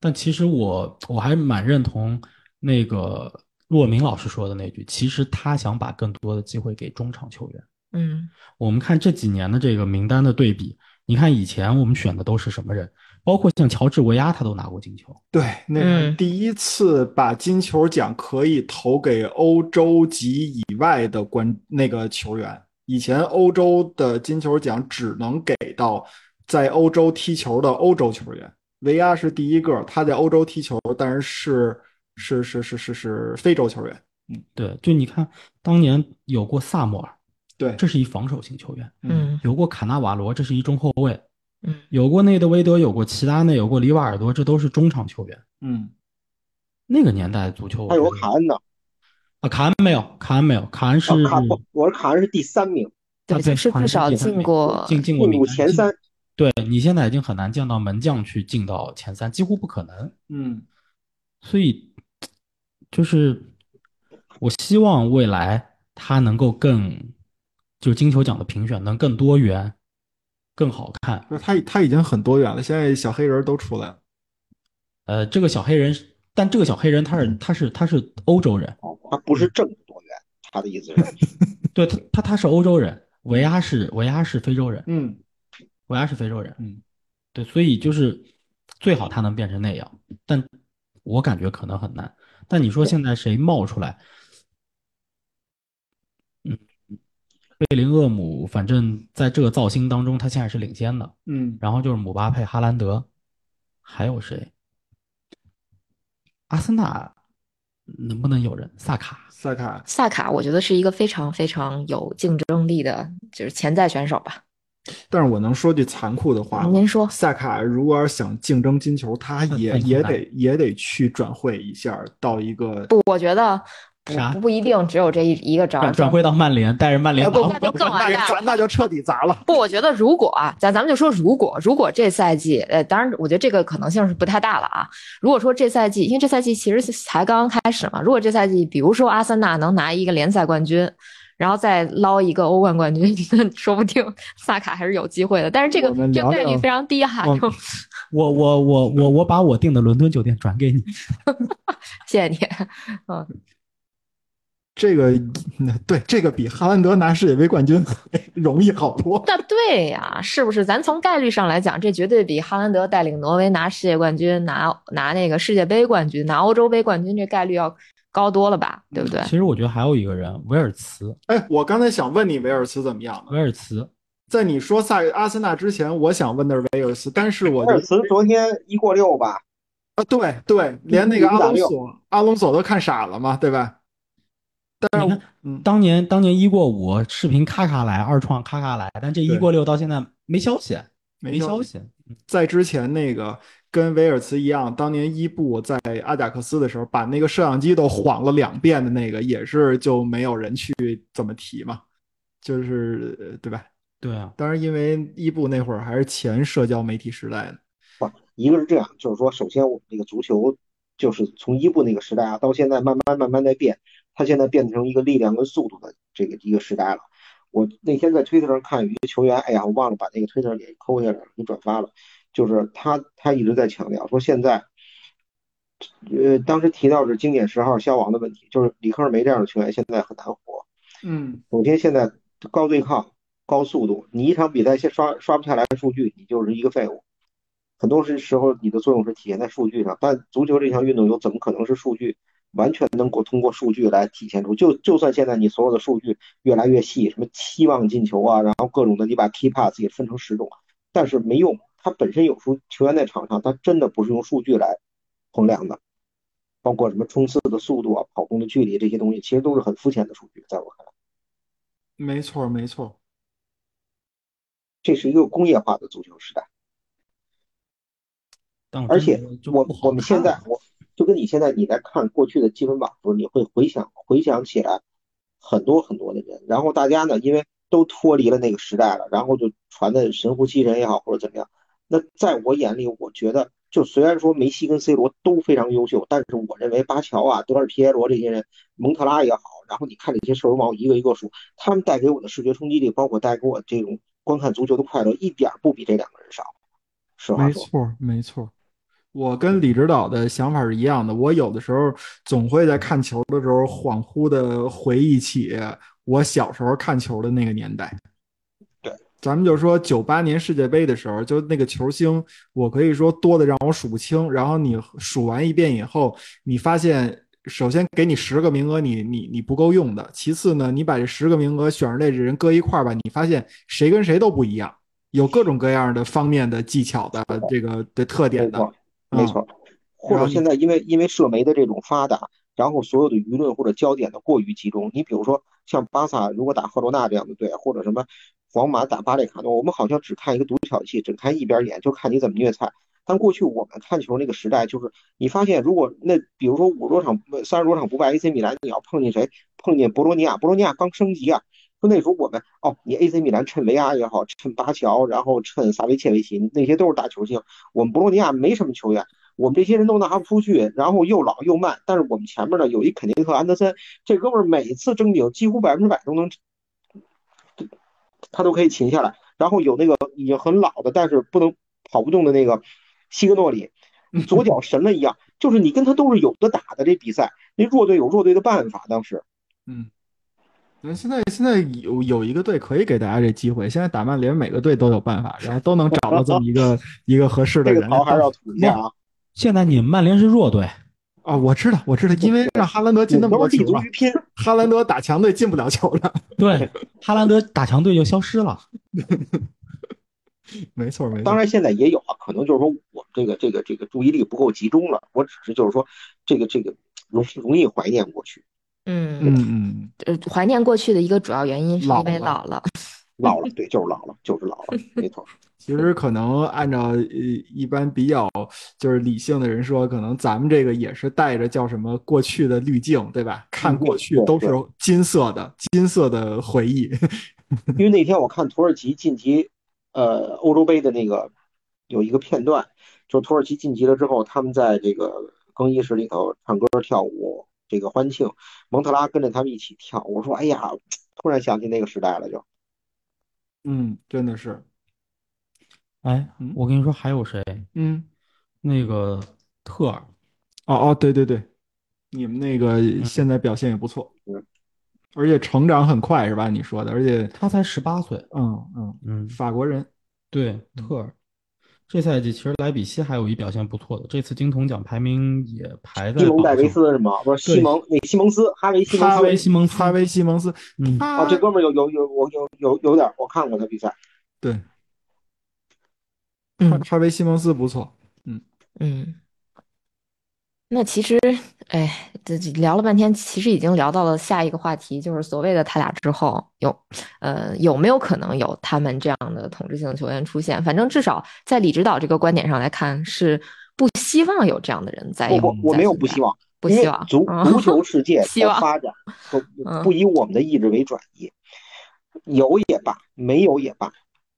[0.00, 2.20] 但其实我我还蛮认同
[2.60, 3.32] 那个
[3.68, 7.62] 骆明老师说的那句，其实他想把更多的机会给中场球员。
[7.92, 12.90] 嗯我们看这几年的这个名单的对比，你看以前我们选的都是什么人？
[13.24, 15.14] 包括像乔治维亚，他都拿过金球。
[15.30, 22.60] 对，那第一次把金球奖可以投给欧洲及以外的关那个球员。
[22.86, 26.06] 以前欧洲的金球奖只能给到
[26.46, 31.80] 在欧洲踢球的欧洲球员，维亚是第一个，他在欧洲踢球，但是是
[32.16, 34.02] 是是是是是非洲球员。
[34.28, 35.26] 嗯对，就你看
[35.62, 37.10] 当年有过萨默尔，
[37.56, 41.14] 对，这是一防守型球员；嗯有过卡纳瓦罗，这是一中后卫；
[41.62, 45.38] 嗯有过内德维德，有过齐达内，有过里瓦尔多，这都是中场球员。
[45.62, 45.88] 嗯，
[46.86, 48.54] 那个年代足球，我还有个卡恩呢，
[49.40, 52.88] 啊，卡恩没有，卡恩没有，卡恩是啊卡不，我是卡恩是第三名，
[53.26, 55.92] 对，啊对是至少进过进进过前三。
[56.38, 60.12] 对你现在已经很难见到门将去进到前三，几乎不可能。
[60.28, 60.62] 嗯，
[61.40, 61.92] 所以
[62.92, 63.52] 就是
[64.38, 66.96] 我希望未来他能够更，
[67.80, 69.74] 就是金球奖的评选能更多元、
[70.54, 71.26] 更好看。
[71.28, 73.98] 就是他他已经很多元了，现在小黑人都出来了。
[75.06, 75.92] 呃，这个小黑人，
[76.34, 80.10] 但这个小黑人他是他是他是欧洲人，哦，他不是正多元，
[80.52, 81.26] 他的意思是，
[81.74, 85.18] 对他他他是欧洲人，维阿是维阿是非洲人，嗯
[85.88, 86.80] 维阿是非洲人，嗯，
[87.32, 88.18] 对，所以就是
[88.80, 90.42] 最好他能变成那样，但
[91.02, 92.14] 我感觉可能很难。
[92.46, 93.98] 但你说现在谁冒出来？
[96.44, 96.58] 嗯，
[97.58, 101.14] 贝林厄姆，反正在这个造星当中，他现在是领先的。
[101.26, 103.06] 嗯，然后就是姆巴佩、哈兰德，
[103.82, 104.52] 还有谁？
[106.48, 107.14] 阿森纳
[107.84, 108.70] 能不能有人？
[108.78, 114.44] 萨卡，萨卡，萨卡，我觉得是一个非常非常有竞争力的，就是潜在选手吧。
[115.10, 116.64] 但是我能说句残酷的话？
[116.66, 123.60] 您说萨卡如果要是想竞争金球，他也也得也得去转会一下，到一个不，我觉得
[124.04, 128.10] 不啥不一定只有这一一个招儿转转会到曼联，带着曼联哎不那就更完。
[128.42, 129.36] 那就彻底砸了。
[129.46, 134.88] 不，我觉得如果啊，咱咱们就说如果，如果这赛季，呃，当然，我觉得这个可能性是不太大了啊。
[135.20, 140.90] 如果说这赛季，因为这赛季其实才刚刚开始嘛，如果这赛季，比如说阿森纳能拿一个联赛冠军，
[141.38, 144.04] 然后再捞一个欧冠冠军，那 说不定
[144.36, 145.50] 萨卡还是有机会的。
[145.50, 147.24] 但是这个我们这个聊聊概率非常低哈，
[148.10, 150.82] 我我我我我我把我订的伦敦酒店转给你。
[152.06, 152.36] 谢谢你。
[153.06, 153.26] 嗯，
[154.74, 155.10] 这个，
[155.58, 157.84] 嗯对，这个比哈兰德拿世界杯冠军
[158.34, 159.22] 容易好多。
[159.26, 160.64] 那对呀，是不是？
[160.64, 167.76] 咱从概率上来讲，这绝对比哈兰德带领挪威拿世界冠军、拿拿那个世界杯冠军、拿欧洲杯冠军这概率要
[168.10, 168.82] 高多了吧？
[168.90, 169.22] 对不对？
[169.22, 173.32] 其实我觉得还有一个人，维尔茨，哎，我刚才想问你维尔茨怎么样呢？
[173.32, 173.88] 维尔茨，
[174.30, 179.38] 在你说萨阿森纳之前，我想问的是维尔茨，但是我觉得威尔茨昨天一过六吧，
[179.96, 183.76] 啊，对对，连那个阿隆索阿隆索都看傻了嘛，对吧？
[184.80, 190.78] 但是你看，嗯，当年当年一过五，视频咔咔来，二创咔咔来，但这一过六到现在没消息，
[191.20, 191.80] 没消消息。
[192.26, 193.38] 在之前那个
[193.70, 200.72] 跟维尔茨一样，当年伊布在阿贾克斯的时候，把那个摄像机都晃了两遍的那个，也是就没有人去
[201.12, 201.82] 怎么提嘛，
[202.40, 203.64] 就是呃对吧？
[204.00, 207.58] 对啊，当然，因为伊布那会儿还是前社交媒体时代呢。
[207.98, 210.56] 不，一个是这样，就是说，首先我们这个足球
[210.96, 213.78] 就是从伊布那个时代啊，到现在慢慢慢慢在变，
[214.14, 217.00] 它现在变成一个力量跟速度的这个一个时代了。
[217.50, 221.90] 我那天在推特上看有一个球员，哎呀，我忘了把那个推特给抠下来了，给转发了。
[222.32, 224.64] 就是他，他一直在强调说，现在，
[226.10, 230.38] 呃，当时提到是经典十号消亡的问题，就是里克尔梅这样的球员现在很难活。
[231.02, 232.10] 嗯，首先，现在
[232.50, 233.12] 高对抗、
[233.46, 237.02] 高速度，你一场比赛先刷刷不下来数据，你就是一个废物。
[237.78, 242.16] 很多时时候，你的作用是体现在数据上，但足球这项运动又怎么可能是数据
[242.50, 244.56] 完全能够通过数据来体现出？
[244.56, 250.48] 就就算现在你所有的数据越来越细，什么期望进球啊，然后各种的，你把 key pass 也分成十种，
[250.92, 251.56] 但是没用。
[251.78, 254.78] 它本身有数球员在场上，他真的不是用数据来
[255.32, 255.80] 衡量的，
[256.60, 260.92] 包括什么冲刺的速度啊、跑动的距离这些东西，其实都是很肤浅的数据，在我看来。
[261.96, 262.98] 没错没错。
[264.82, 266.48] 这是一个工业化的足球时代，
[268.88, 269.20] 而且
[269.52, 270.60] 我我们现在我
[270.94, 274.80] 就跟你现在你在看过去的积分榜的时候，你会回想回想起来
[275.40, 281.50] 很多很多的人，然后大家呢因为都脱离了那个时代了，然后就传的神乎其神也好或者怎么样，
[281.88, 288.44] 那在我眼里，我觉得就虽然说梅西跟 C 罗都非常优秀，但是我认为巴乔啊、德尔皮耶罗这些人，
[288.76, 296.42] 蒙特拉也好，然后你看这些射手王一个一个数，他们带给我的视觉冲击力，包括带给我这种观看足球的快乐，一点不比这两个人少。
[297.16, 298.50] 实话说，没错，没错。
[299.12, 301.14] 我跟李指导的想法是一样的。
[301.14, 301.92] 我有的时候
[302.24, 305.58] 总会在看球的时候恍惚的回忆起
[306.04, 307.96] 我小时候看球的那个年代。
[309.20, 314.30] 对，咱们就说九八年世界杯的时候，就那个球星，我可以说多的让我数不清。
[314.30, 324.74] 然后你数完一遍以后，你发现，首先给你十个名额你，你你不够用的；其次呢，你把这十个名额选上这人搁一块儿吧，你发现谁跟谁都不一样。
[325.10, 328.58] 有各种各样的方面的技巧的这个的特点的，
[329.10, 329.48] 没错，没错。
[329.96, 334.90] 或者现在因为因为社媒的这种发达，然后所有的舆论或者焦点的过于集中。
[334.92, 338.04] 你比如说像巴萨如果打赫罗纳这样的队，或者什么
[338.52, 342.72] 皇马打巴列卡诺，我们好像只看一个独角戏，只看一边眼，就看你怎么虐菜。
[343.04, 349.28] 但过去我们看球那个时代，就是你发现，如果那比如说五十多场、三十多场不败，AC 米兰你要碰见谁？
[349.56, 351.42] 碰见博洛尼亚，博洛尼亚刚升级啊，
[351.80, 357.42] 说那时候我们哦，你 AC 米兰趁维阿也好，趁巴乔，然后趁萨维切维奇，那些都是大球星。
[357.72, 359.04] 我们博洛尼亚没什么球员，
[359.36, 361.80] 我们这些人都拿不出去，然后又老又慢。
[361.86, 363.74] 但是我们前面呢有一肯尼特安德森，
[364.04, 366.30] 这哥们儿每次争顶几乎百分之百都能，
[368.32, 369.14] 他都可以擒下来。
[369.36, 371.54] 然后有那个已经很老的，但是不能
[371.90, 372.60] 跑不动的那个
[373.10, 373.70] 西格诺里，
[374.26, 377.32] 左脚神了一样，就是你跟他都是有的打的这比赛。
[377.54, 379.22] 那弱队有弱队的办法，当时，
[379.66, 379.90] 嗯。
[380.80, 387.82] 那现在现在有有一个队可以给大家这机会，现在打曼联每个队都有办法，然后都能找到这么一个 一个合适的人。
[387.82, 388.90] 这个还是要吐一下啊！
[389.34, 390.68] 现在你们曼联是弱队
[391.28, 393.82] 啊，我知道我知道，因为让哈兰德进那么多球嘛，
[394.34, 396.14] 哈兰德打强队进不了球了。
[396.38, 396.70] 对，
[397.02, 398.58] 哈兰德打强队就消失了。
[400.72, 401.24] 没错没错。
[401.24, 405.86] 当然现在也有啊，可能就是说我这个这个这个注意力不够集中了，我只是就是说
[406.24, 406.74] 这个这个
[407.10, 408.42] 容容易怀念过去。
[408.86, 412.62] 嗯嗯嗯，呃，怀念过去的一个主要原因是因为老了，
[413.18, 415.26] 老了， 对，就是老了，就是老了，没错。
[415.58, 416.96] 其实可能按照呃
[417.52, 418.30] 一般比较
[418.78, 423.46] 就是理性的人说，可能咱们这个也是带着叫什么过去的滤镜，对吧？
[423.50, 424.46] 看过去都是
[424.78, 426.90] 金色的，金色的回忆。
[427.78, 429.50] 因为那天我看土耳其晋级
[429.92, 431.30] 呃欧洲杯的那个
[431.88, 432.66] 有一个片段，
[433.08, 437.46] 就土耳其晋级了之后，他们在这个更衣室里头唱歌跳舞。
[437.70, 438.30] 这个欢庆，
[438.70, 440.02] 蒙特拉跟着他们一起跳。
[440.04, 440.70] 我说：“哎呀，
[441.16, 442.42] 突然想起那个时代了，就，
[443.64, 444.64] 嗯，真的是。
[446.08, 447.44] 哎，我跟你说，还有谁？
[447.74, 448.02] 嗯，
[448.62, 449.20] 那个
[449.62, 450.02] 特尔。
[450.64, 451.42] 哦哦，对对对，
[452.12, 454.10] 你们那个现在表现也不错，
[455.14, 456.48] 而且成长很快，是吧？
[456.48, 458.16] 你说的，而且他才十八岁。
[458.34, 459.84] 嗯嗯嗯，法国人，
[460.30, 461.14] 对，特尔。
[461.86, 466.20] 这赛季其实莱比锡还有一表现不错的，这次金童奖排名也排在。
[466.20, 467.22] 西蒙戴维斯是吗？
[467.22, 469.16] 不是西蒙，那西蒙斯，哈维西蒙斯。
[469.16, 470.54] 哈维西蒙斯，哈维西蒙斯。
[470.78, 470.96] 嗯。
[471.00, 473.94] 哦，这哥们有有有我有有有点，我看过他比赛。
[474.40, 474.58] 对。
[476.58, 477.92] 嗯，哈维西蒙斯不错。
[478.24, 478.40] 嗯
[478.80, 479.14] 嗯。
[480.70, 481.18] 那其实，
[481.68, 486.78] 哎，这聊了半天，其实已经聊到了下一个话题，就是所谓的他俩之后有，
[487.20, 490.62] 呃，有没有可能有他们这样的统治性球员出现？
[490.62, 493.40] 反正至少在李指导这个观点上来看，是
[493.76, 495.30] 不希望有这样的人在。
[495.42, 498.92] 我我没有不希望，不希望足足球世界 的发展
[499.32, 499.40] 不
[499.84, 501.32] 不以我们的意志为转移，
[502.24, 503.90] 有也罢，没有也罢，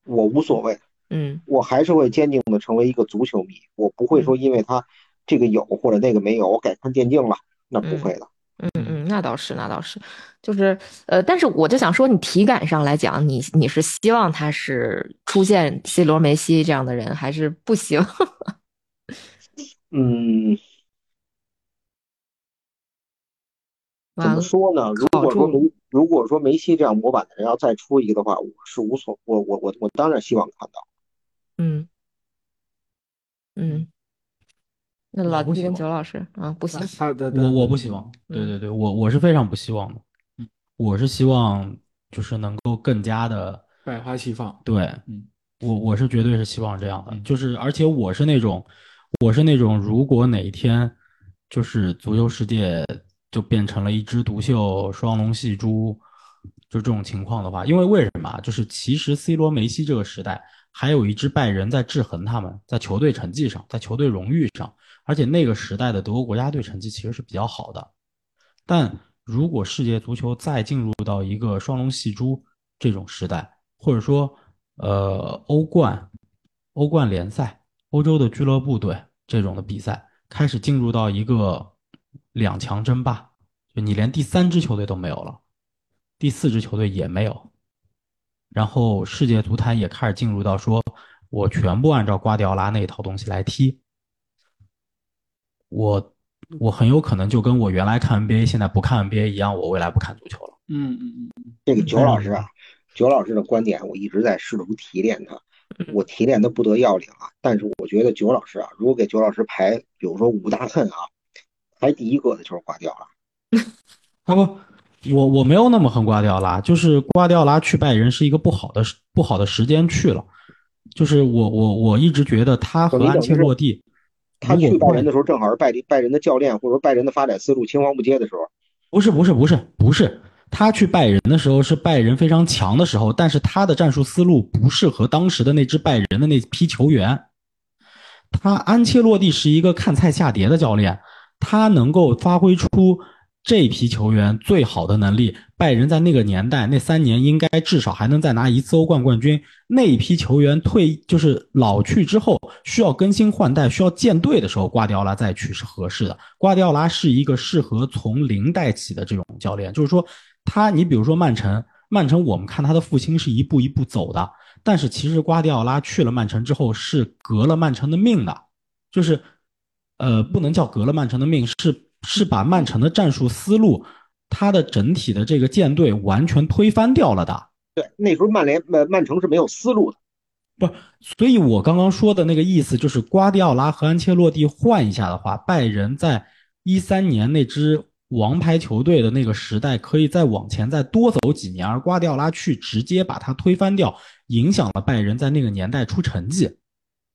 [0.04, 0.78] 我无所谓。
[1.10, 4.86] 嗯，我还是会坚定的成为一个足球迷，我不会说因为他。
[5.26, 7.36] 这个有或者那个没有，我改看电竞了，
[7.68, 8.26] 那不会的。
[8.56, 10.00] 嗯嗯，那倒是，那倒是，
[10.42, 18.06] 就是呃，但是我就想说，你体感上来讲，你你是希望他是出现 C 罗、梅西这样的人，还是不希望？
[19.92, 20.58] 嗯，
[24.16, 24.90] 怎么说呢？
[24.96, 30.84] 如果说梅，如果说梅西这样模板的人要再出一个的话，我是无所，我我我我当然希望看到。
[31.60, 31.88] 嗯。
[33.56, 33.86] 嗯。
[35.12, 36.80] 那老弟跟九老师啊，不行，
[37.34, 40.00] 我我不希望，对对对，我我是非常不希望的，
[40.76, 41.76] 我是希望
[42.12, 45.26] 就是能够更加的百花齐放，对，嗯，
[45.62, 48.64] 我我是绝对是希望这样的，就是而且我是那种，
[49.20, 50.88] 我是那种如果哪一天
[51.48, 52.84] 就是足球世界
[53.32, 55.98] 就变成了一枝独秀、双龙戏珠，
[56.70, 58.40] 就这种情况的话，因为为什么？
[58.42, 60.42] 就是其实 C 罗、梅西这个时代
[60.72, 64.72] 还有一支拜仁在制衡他们，在球队成绩上，在球队荣誉上。
[65.04, 67.90] 而且那个时代的德国国家队成绩其实是比较好的，
[68.64, 72.44] 但如果世界足球再进入到一个双龙戏珠
[72.78, 74.32] 这种时代，或者说，
[74.76, 76.10] 呃，欧冠、
[76.74, 77.60] 欧冠联赛、
[77.90, 81.72] 欧洲的俱乐部队这种的比赛开始进入到一个
[82.32, 83.30] 两强争霸，
[83.74, 85.40] 就你连第三支球队都没有了，
[86.20, 87.50] 第四支球队也没有，
[88.50, 90.82] 然后世界足坛也开始进入到说
[91.30, 93.80] 我全部按照瓜迪奥拉那一套东西来踢。
[95.70, 96.14] 我
[96.58, 100.58] 我很有可能就跟我原来看 NBA，现在不看 NBA 一样，我未来不看足球了。
[100.68, 102.44] 嗯嗯嗯，这个九老师啊，
[102.94, 105.40] 九老师的观点我一直在试图提炼他，
[105.94, 107.32] 我提炼的不得要领啊。
[107.40, 110.96] 但是我觉得九老师啊，如果给九老师排，比如说五大恨啊，
[111.78, 113.06] 排第一个的就是瓜迪奥拉。
[114.24, 114.58] 啊不，
[115.12, 118.82] 我我没有那么恨瓜迪奥拉，就是瓜迪奥拉去拜仁是一个不好的
[119.14, 120.24] 不好的时间去了，
[120.94, 123.82] 就是我我我一直觉得他和安切洛蒂。
[124.42, 128.40] 他去拜仁的时候，正好是拜拜仁的教练或者说拜仁的发展思路青黄不接的时候。
[128.90, 130.20] 不是不是不是不是，
[130.50, 137.20] 他去拜仁的时候是拜仁非常强的时候，但是他的战术思路不适合当时的那支拜仁的那批球员。
[138.30, 140.98] 他安切洛蒂是一个看菜下碟的教练，
[141.38, 142.68] 他能够发挥出
[143.50, 149.42] 这批球员最好的能力，拜仁在那个年代那三年应该至少还能再拿一次欧冠冠军。
[149.66, 156.16] 那一批球员退就是老去之后，需要更新换代，需要建队的时候，瓜迪奥拉再去是合适的。
[156.38, 160.06] 瓜迪奥拉是一个适合从零带起的这种教练，就是说
[160.44, 164.30] 他，你比如说曼城，曼城我们看他的复兴是一步一步走的，
[164.62, 168.42] 但是其实瓜迪奥拉去了曼城之后是革了曼城的命的，
[168.92, 169.20] 就是
[169.98, 173.84] 呃不能叫革了曼城的命，是是把曼城的战术思路。
[174.32, 177.48] 他的整体的这个舰队完全推翻掉了的。
[177.74, 179.98] 对，那时候曼联、曼曼城是没有思路的，
[180.56, 186.24] 不，所以我刚刚说的那个意思就是，瓜迪奥拉和安切洛蒂换一下的话，拜仁在
[186.62, 193.92] 一三年那支王牌球队的那个时代，可以再往前再多走几年，而瓜迪奥拉去直接把他推翻掉，
[194.28, 196.48] 影响了拜仁在那个年代出成绩。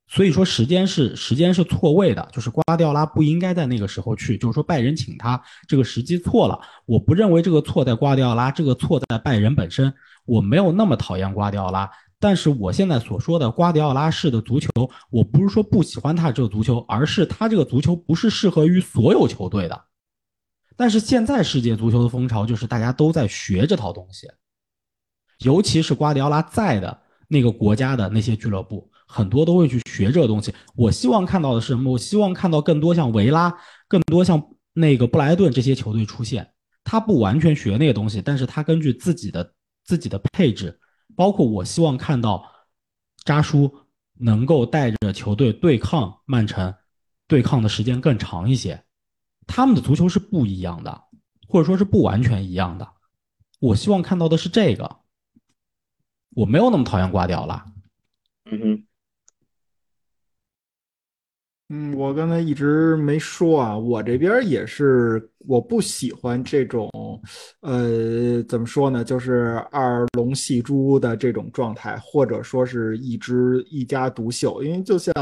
[0.08, 6.60] 所以说时间是时间是错位的，就是瓜迪奥拉不应该在那个时候去，就是说拜仁请他这个时机错了。
[6.86, 9.92] 我不认为这个错在瓜迪奥拉，这个错在拜仁本身。
[10.26, 11.90] 我没有那么讨厌瓜迪奥拉，
[12.20, 14.70] 但是我现在所说的瓜迪奥拉式的足球，
[15.10, 19.86] 我不是说不喜欢他这个足球，而是他这个足球不是适合于所有球队的。
[20.76, 24.28] 但是现在世界足球的风潮就是大家都在学这套东西，
[25.40, 28.92] 尤其是瓜迪奥拉在的那个国家的那些俱乐部。
[29.06, 30.54] 很多都会去学这个东西。
[30.76, 31.92] 我希望看到的是什么？
[31.92, 33.54] 我希望看到更多像维拉、
[33.88, 34.42] 更多像
[34.74, 36.52] 那个布莱顿这些球队出现。
[36.84, 39.54] 他不完全学那个东西，但是他根据自己的
[39.84, 40.80] 自己的配置，
[41.16, 42.46] 包括我希望看到
[43.24, 43.74] 扎叔
[44.20, 46.74] 能够带着球队对抗曼城，
[47.28, 48.84] 对抗的时间更长一些。
[49.48, 51.04] 他们的足球是不一样的，
[51.48, 52.88] 或者说是不完全一样的。
[53.60, 54.98] 我希望看到的是这个。
[56.36, 57.66] 我没有那么讨厌瓜迪奥拉。
[58.52, 58.86] 嗯哼。
[61.70, 66.88] 嗯，我刚才一直没说啊，我这边也是，我不喜欢这种，
[67.62, 74.62] 呃，怎么说呢，就是二龙戏珠的这种状态，或者说是一枝一家独秀。
[74.62, 75.14] 因为就像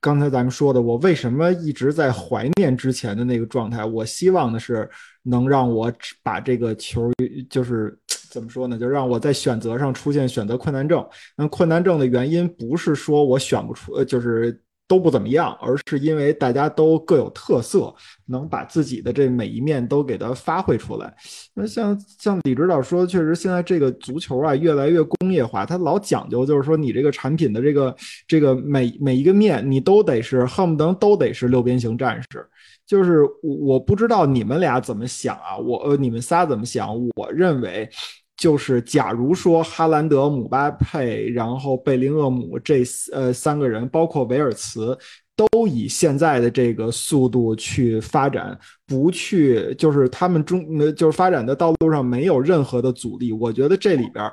[0.00, 3.84] 刚才咱们说的，我为什么一直在怀念之前的那个状态？
[3.84, 4.90] 我希望的是
[5.22, 5.92] 能让我
[6.24, 7.08] 把这个球，
[7.48, 7.96] 就是
[8.32, 11.06] 怎么说呢，就让我在选择上出现选择困难症。
[11.36, 14.60] 那困难症的原因不是说我选不出，呃，就是。
[14.86, 17.94] 都不怎么样，而是因为大家都各有特色，
[18.26, 21.14] 能把自己的这每一面都给它发挥出来。
[21.54, 32.46] 那像像李指导说，确实现在这个足球啊越来越工业化，它老讲究就是说你这个产品的这个这个每每一个面你都得是恨不得都得是六边形战士。
[32.86, 36.94] 就是我不知道你们俩怎么想啊，我呃你们仨怎么想？
[37.16, 37.88] 我认为。
[38.36, 42.82] 就是，假如说哈兰德、姆巴佩，然后贝林厄姆这
[43.12, 44.98] 呃三个人，包括维尔茨，
[45.36, 53.32] 都以现在的这个速度去发展，不去就是他们中就是发展的道路上没有任何的阻力。
[53.32, 54.28] 我觉得这里边，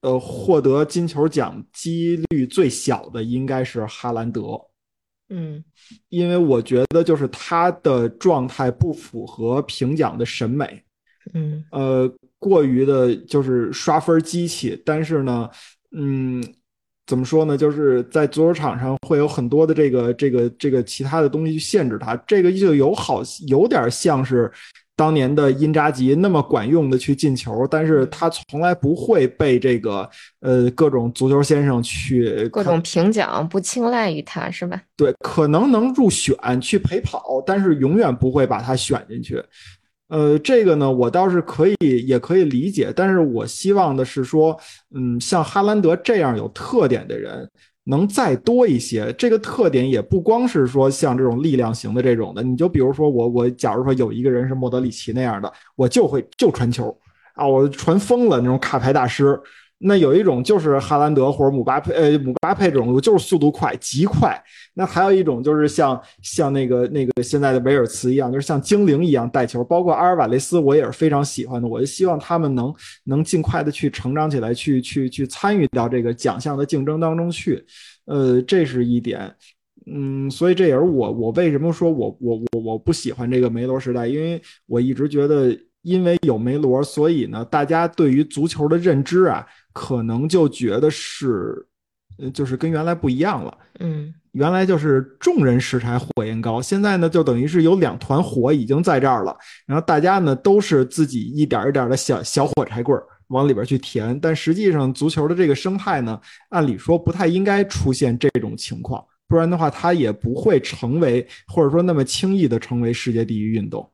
[0.00, 4.60] 呃，获得金球奖几率最小的应该是哈兰德。
[5.28, 5.62] 嗯，
[6.08, 10.82] 因为我觉得就是他的状态不符合评奖的审美。
[11.32, 12.12] 嗯，呃。
[12.38, 15.48] 过于的就是刷分机器，但是呢，
[15.96, 16.42] 嗯，
[17.06, 17.56] 怎么说呢？
[17.56, 22.14] 就是在足球场上会有很多的这个这个这个其他的东西去限制他。
[22.26, 24.50] 这个就有好有点像是
[24.94, 30.08] 当年的因扎吉那么管用的去进球，但是他从来不会被这个
[30.40, 34.80] 呃各种足球先生去各种评奖不青睐于他，是吧？
[34.96, 39.42] 对，可能能入选去陪跑，但是永远不会把他选进去。
[40.08, 42.92] 呃，这个呢，我倒是可以，也可以理解。
[42.96, 44.58] 但是我希望的是说，
[44.94, 47.48] 嗯，像哈兰德这样有特点的人
[47.84, 49.12] 能再多一些。
[49.18, 56.96] 这个特点也不光是说像这种力量型的这种的，你就比如说我，我假如说有一个人是莫德里奇那样的，我就会就传球
[57.34, 59.38] 啊，我传疯了那种卡牌大师。
[59.80, 64.36] 那有一种就是哈兰德或者姆巴佩，呃，姆巴佩这种就是速度快，极快。
[64.74, 69.62] 那还有一种就是像像那个那个现在的维尔茨一样，就是像精灵一样带球。
[69.62, 71.68] 包括阿尔瓦雷斯，我也是非常喜欢的。
[71.68, 72.74] 我就希望他们能
[73.04, 77.64] 能尽快的去成长起来，去去去参与到这个奖项的竞争当中去。
[78.06, 79.32] 呃，这是一点。
[79.86, 89.46] 嗯，所以这也是我我为什么说我我我我不喜欢这个梅罗时代，因为我一直觉得，因为有梅罗，所以呢，大家对于足球的认知啊。
[89.72, 91.66] 可能就觉得是，
[92.18, 93.58] 呃，就是跟原来不一样了。
[93.80, 104.18] 嗯，原来就是众人拾柴火焰高，现在呢就等于是有两团火已经在这儿了，然后大家呢都是自己一点一点的小小火柴棍儿往里边去填。
[104.20, 113.88] 但实际上，足球的这个生态呢，按理说不太应该出现这种情况，不然的话，它也不会成为或者说那么轻易的成为世界第一运动。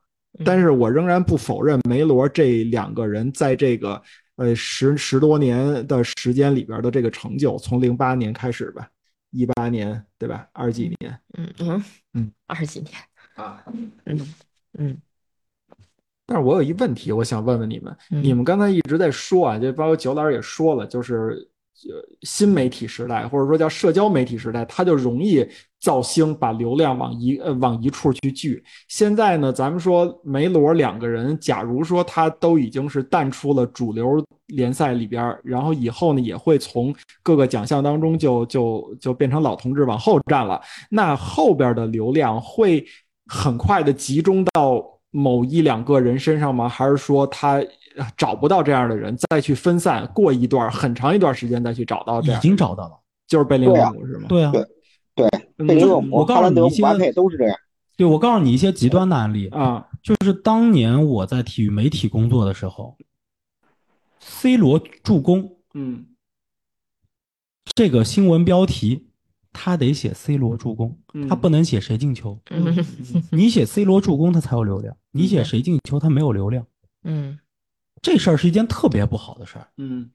[0.45, 4.03] 但是我仍然不否认梅罗这两个人在这个
[4.37, 8.89] 呃十十多年的时间里边的这个成就，从零八年开始吧，
[9.31, 11.21] 一八年对吧，二几年？
[11.39, 12.93] 嗯嗯嗯，二几年，
[13.35, 13.65] 啊。
[14.05, 14.35] 嗯
[14.79, 15.03] 嗯。
[16.27, 18.25] 但是我有一问题，我想问问你们，嗯。
[18.25, 21.47] 你们刚才一直在说啊，就包括九老师也说了，就是呃
[22.23, 25.47] 新媒体时代或者说叫社交媒体时代，它就容易
[25.81, 28.63] 造星，把流量往一呃往一处去聚。
[28.89, 42.85] 现在呢，咱们说梅罗两个人，假如说他都已经是淡出了主流联赛里边，然后以后呢也会从各个奖项当中就就就变成老同志往后站了，那后边的流量会
[43.27, 46.69] 很快的集中到某一两个人身上吗？
[46.69, 47.63] 还是说他
[48.17, 52.39] 找不到这样的人，再去分散，过一段很长一段时间再去找到这已？
[52.41, 53.01] 经找到了。
[53.27, 54.27] 就是贝林厄姆是吗？
[54.29, 54.67] 对啊，对
[55.15, 55.29] 对，
[55.59, 57.57] 嗯贝林厄姆、我告诉哈兰德、你一些姆巴佩都是这样。
[57.97, 62.97] 对我告诉你一些极端的案例，啊，就是当年我在体育媒体工作的时候
[64.19, 66.07] ，C 罗助攻嗯
[67.75, 69.07] 这个新闻标题，
[69.53, 72.39] 他得写 C 罗助攻，嗯他不能写谁进球。
[72.51, 72.77] 嗯
[73.31, 76.67] 你写 C 罗助攻，他才有流量；你写谁进球，他没有流量。
[77.05, 77.39] 嗯
[78.05, 80.11] 这事儿是一件特别不好的事儿，嗯。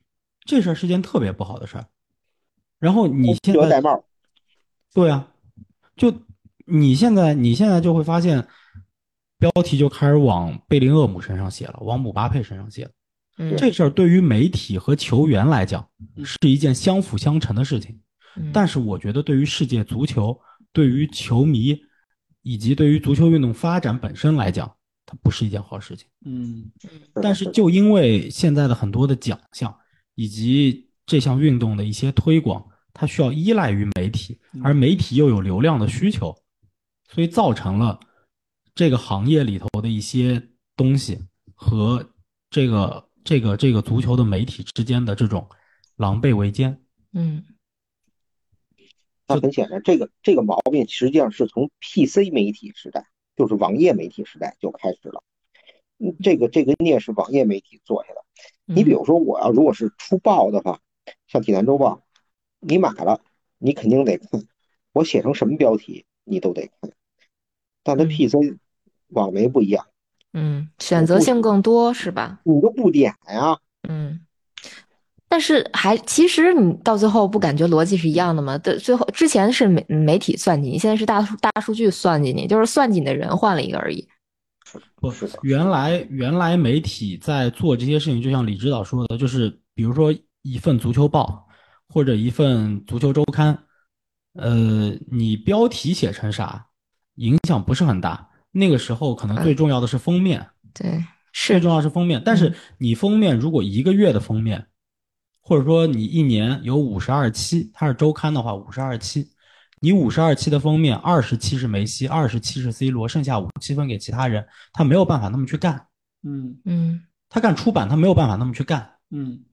[0.46, 1.86] 这事儿是一件特别不好的事儿。
[2.80, 4.04] 然后你现在戴帽，
[4.94, 5.28] 对啊，
[5.96, 6.14] 就
[6.66, 8.48] 你现在你现在就会发现，
[9.40, 12.92] 标题就开始往贝林厄姆身上写了，往姆巴佩身上写了。
[13.38, 16.24] 嗯，这事儿对于媒体和球员来讲嗯。
[16.24, 18.00] 是一件相辅相成的事情，
[18.36, 18.52] 嗯。
[18.54, 20.40] 但是我觉得对于世界足球、
[20.72, 21.80] 对于球迷
[22.44, 24.72] 以及对于足球运动发展本身来讲，
[25.10, 26.08] 它不是一件好事情。
[26.24, 26.72] 嗯
[27.16, 29.76] 但是就因为现在的很多的奖项
[30.14, 36.36] 以及这项运动的一些推广，它需要依赖于媒体，而媒体又有流量的需求，
[37.12, 38.00] 所以造成了
[38.76, 41.20] 这个行业里头的一些东西
[41.56, 42.08] 和
[42.52, 45.50] 这个这个这个足球的媒体之间的这种
[45.96, 46.80] 狼狈为奸。
[47.14, 47.44] 嗯
[49.32, 53.08] 那很显然，这个这个毛病实际上是从 PC 媒体时代，
[53.40, 55.24] 就是网页媒体时代就开始了。
[55.98, 58.26] 嗯，这个这个孽是网页媒体做下的。
[58.66, 60.82] 你比如说，我要如果是出报的话，
[61.26, 61.96] 像《济南周报》，
[62.60, 63.22] 你买了，
[63.58, 64.46] 你肯定得看，
[64.92, 66.92] 我写成什么标题你都得看。
[67.82, 68.60] 但它嗯 PC
[69.08, 69.88] 网媒不一样，
[70.34, 72.42] 嗯，选择性更多是吧？
[72.44, 73.58] 你都不点呀。
[73.88, 74.26] 嗯，
[75.30, 78.58] 但是还其实你到最后不感觉逻辑是一样的吗？
[78.58, 84.08] 的最后之前是媒媒体算计你，现在是大数大数据算计你，就是算计你的人换了一个而已。
[84.96, 91.48] 不是的，原来原来媒体在做这些事情，就像李指导说的，就是比如说一份足球报
[91.88, 93.58] 或者一份足球周刊，
[94.34, 96.68] 呃，你标题写成啥，
[97.16, 98.30] 影响不是很大。
[98.52, 102.22] 那个时候可能最重要的是封面，对，是最重要是封面。
[102.26, 104.68] 但是嗯你封面如果一个月的封面，
[105.50, 109.28] 或者说你一年有五十二期，它是周刊的话，五十二期，
[109.80, 115.88] 你五十二期的封面，二十期是梅西，二十期是 C 罗，剩下五期分给其他人，他没有办法那么去干。
[116.22, 118.98] 嗯嗯他干出版，他没有办法那么去干。
[119.10, 119.44] 嗯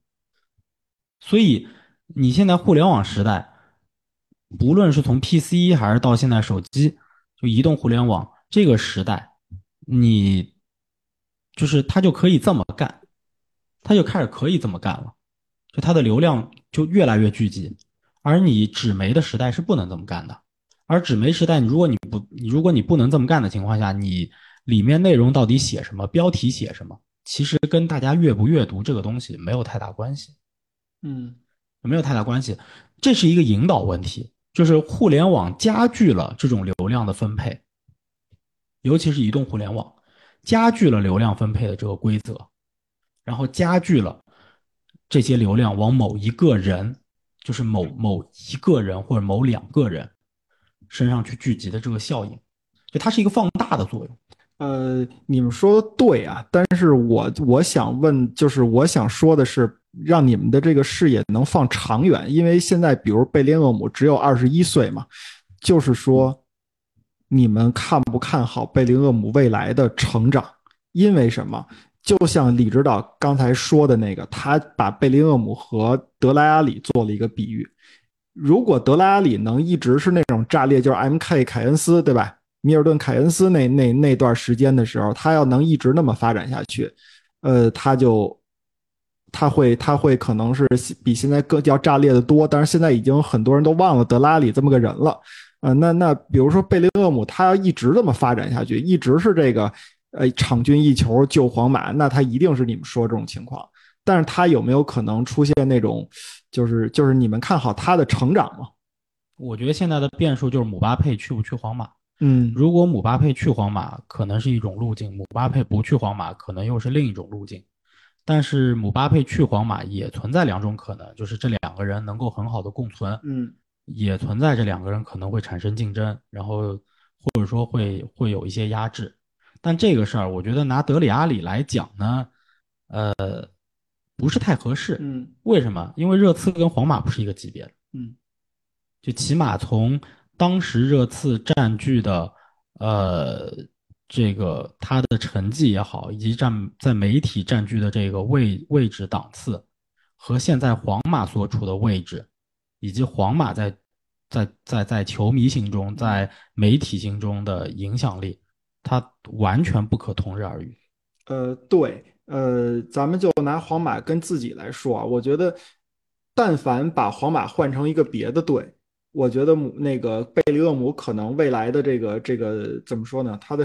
[1.19, 1.67] 所以
[2.09, 3.49] 你现在互联网时代，
[4.59, 6.99] 不论是从 PC 还是到现在手机，
[7.41, 9.31] 就移动互联网这个时代，
[9.87, 10.55] 你
[11.55, 13.01] 就是他就可以这么干，
[13.83, 15.15] 他就开始可以这么干了，
[15.77, 17.77] 就它的流量就越来越聚集。
[18.23, 20.41] 而你纸媒的时代是不能这么干的，
[20.87, 24.31] 而纸媒时代，你如果你不你如果你不能这么干的情况下，你
[24.65, 30.33] 里面内容到底写什么，标题写什么，其实跟大家阅不阅读这个东西没有太大关系。
[31.03, 31.37] 嗯
[31.83, 32.57] 没有太大关系，
[33.01, 37.61] 这是一个引导问题，就是互联网加剧了这种流量的分配，
[38.83, 39.95] 尤其是移动互联网
[40.43, 42.37] 加剧了流量分配的这个规则，
[43.23, 44.21] 然后加剧了
[45.09, 46.97] 这些流量往某一个人，
[47.43, 50.09] 就是某某一个人或者某两个人
[50.89, 52.39] 身上去聚集的这个效应，
[52.93, 54.19] 就它是一个放大的作用。
[54.59, 59.71] 呃，你们说的对啊，但是我我想问，就是我想说的是，
[60.05, 65.07] 让你们的这个视野能放长远，因为现在比如贝林厄姆只有二十一岁嘛，
[65.61, 66.43] 就是说，
[67.29, 70.43] 你们看不看好贝林厄姆未来的成长？
[70.93, 71.67] 因为什么？
[72.07, 77.69] 就像李指导刚才说的那个，他把贝林厄姆和德莱阿里做了一个比喻。
[78.33, 81.45] 如果德莱阿里能一直是那种炸裂，就是 M.K.
[81.45, 82.37] 凯恩斯，对吧？
[82.61, 86.89] 米尔顿·凯恩斯那那那段时间的时候，他要能一直那么发展下去，
[87.41, 88.39] 呃，他就
[89.33, 90.67] 他会他会可能是
[91.03, 92.47] 比现在更要炸裂的多。
[92.47, 95.19] 但是现在已经很多人都忘了德拉里这么个人了，
[95.61, 99.73] 呃，那那比如说贝林厄姆，他要一直这么发展下去，一直是这个
[100.13, 103.67] 呃，场均一球救皇马，那他一定是你们说这种情况。
[104.05, 106.09] 但是他有没有可能出现那种，
[106.51, 108.69] 就是就是你们看好他的成长吗？
[109.37, 111.91] 我觉得现在的变数就是姆巴佩去不去皇马。
[112.21, 117.63] 嗯如果姆巴佩去皇马，可能是一种路径；姆巴佩不去皇马，可能又是另一种路径。
[118.25, 123.53] 但是姆巴佩去皇马也存在两种可能，就是这两个人能够很好的共存，嗯
[123.85, 126.77] 也存在这两个人可能会产生竞争，然后
[127.19, 129.15] 或者说会会有一些压制。
[129.67, 132.29] 但这个事儿，我觉得拿德里阿里来讲呢，
[132.87, 133.13] 呃，
[134.17, 134.97] 不是太合适。
[135.01, 135.93] 嗯为什么？
[135.97, 137.73] 因为热刺跟皇马不是一个级别的。
[137.93, 138.15] 嗯
[139.03, 140.01] 就起码从
[140.37, 142.33] 当时热刺占据的
[142.75, 143.53] 呃
[144.07, 149.61] 这个他的成绩也好，以及占在媒体占据的这个位位置档次，
[150.15, 152.25] 和现在皇马所处的位置，
[152.79, 153.77] 以及皇马在
[154.31, 158.41] 在在在球迷心中、在媒体心中的影响力，
[158.89, 160.79] 它完全不可同日而语。
[161.27, 165.53] 呃，对，呃，咱们就拿皇马跟自己来说啊，我觉得，
[166.37, 168.65] 但凡把皇马换成一个别的队，
[169.11, 173.37] 我觉得姆那个贝利厄姆可能未来的这个这个怎么说呢？
[173.41, 173.65] 他的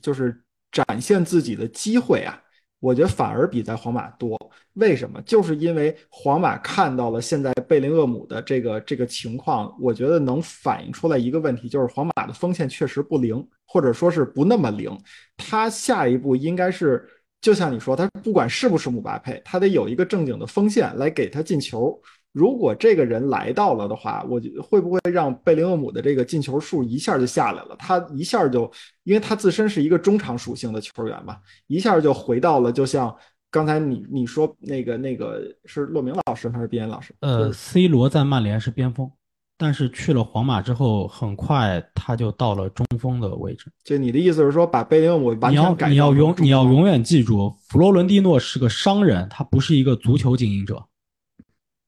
[0.00, 0.40] 就是
[0.70, 2.40] 展现自己的机会啊，
[2.84, 4.38] 我觉得反而比在皇马多。
[4.74, 5.22] 为什么？
[5.22, 14.94] 就是因为皇马看到了现在贝林厄姆的这个这个情况，我觉得能反映出来一个问题，就是皇马的锋线确实不灵，或者说是不那么灵。
[15.38, 17.08] 他下一步应该是，
[17.40, 21.98] 就像你说，他不管是不是姆巴佩，他得有一个正经的锋线来给他进球。
[22.34, 27.76] 如果这个人来到了的话，我觉得会不会让贝林厄姆的这个进球数一下就下来了？
[27.78, 28.68] 他一下就，
[29.04, 31.36] 因为他自身是一个中场属性的球员嘛，
[31.68, 33.14] 一下就回到了，就像
[33.52, 37.14] 刚才你你说那个那个是骆明老师还是边岩老师？
[37.20, 39.08] 呃，C 罗在曼联是边锋，
[39.56, 43.66] 但是去了皇马之后，很快他就到了中锋的位置。
[43.84, 50.84] 就你的意思是说，把贝林厄姆完你要全改你要永你要永远记住，弗洛伦蒂诺是个商人，他不是一个足球经营者。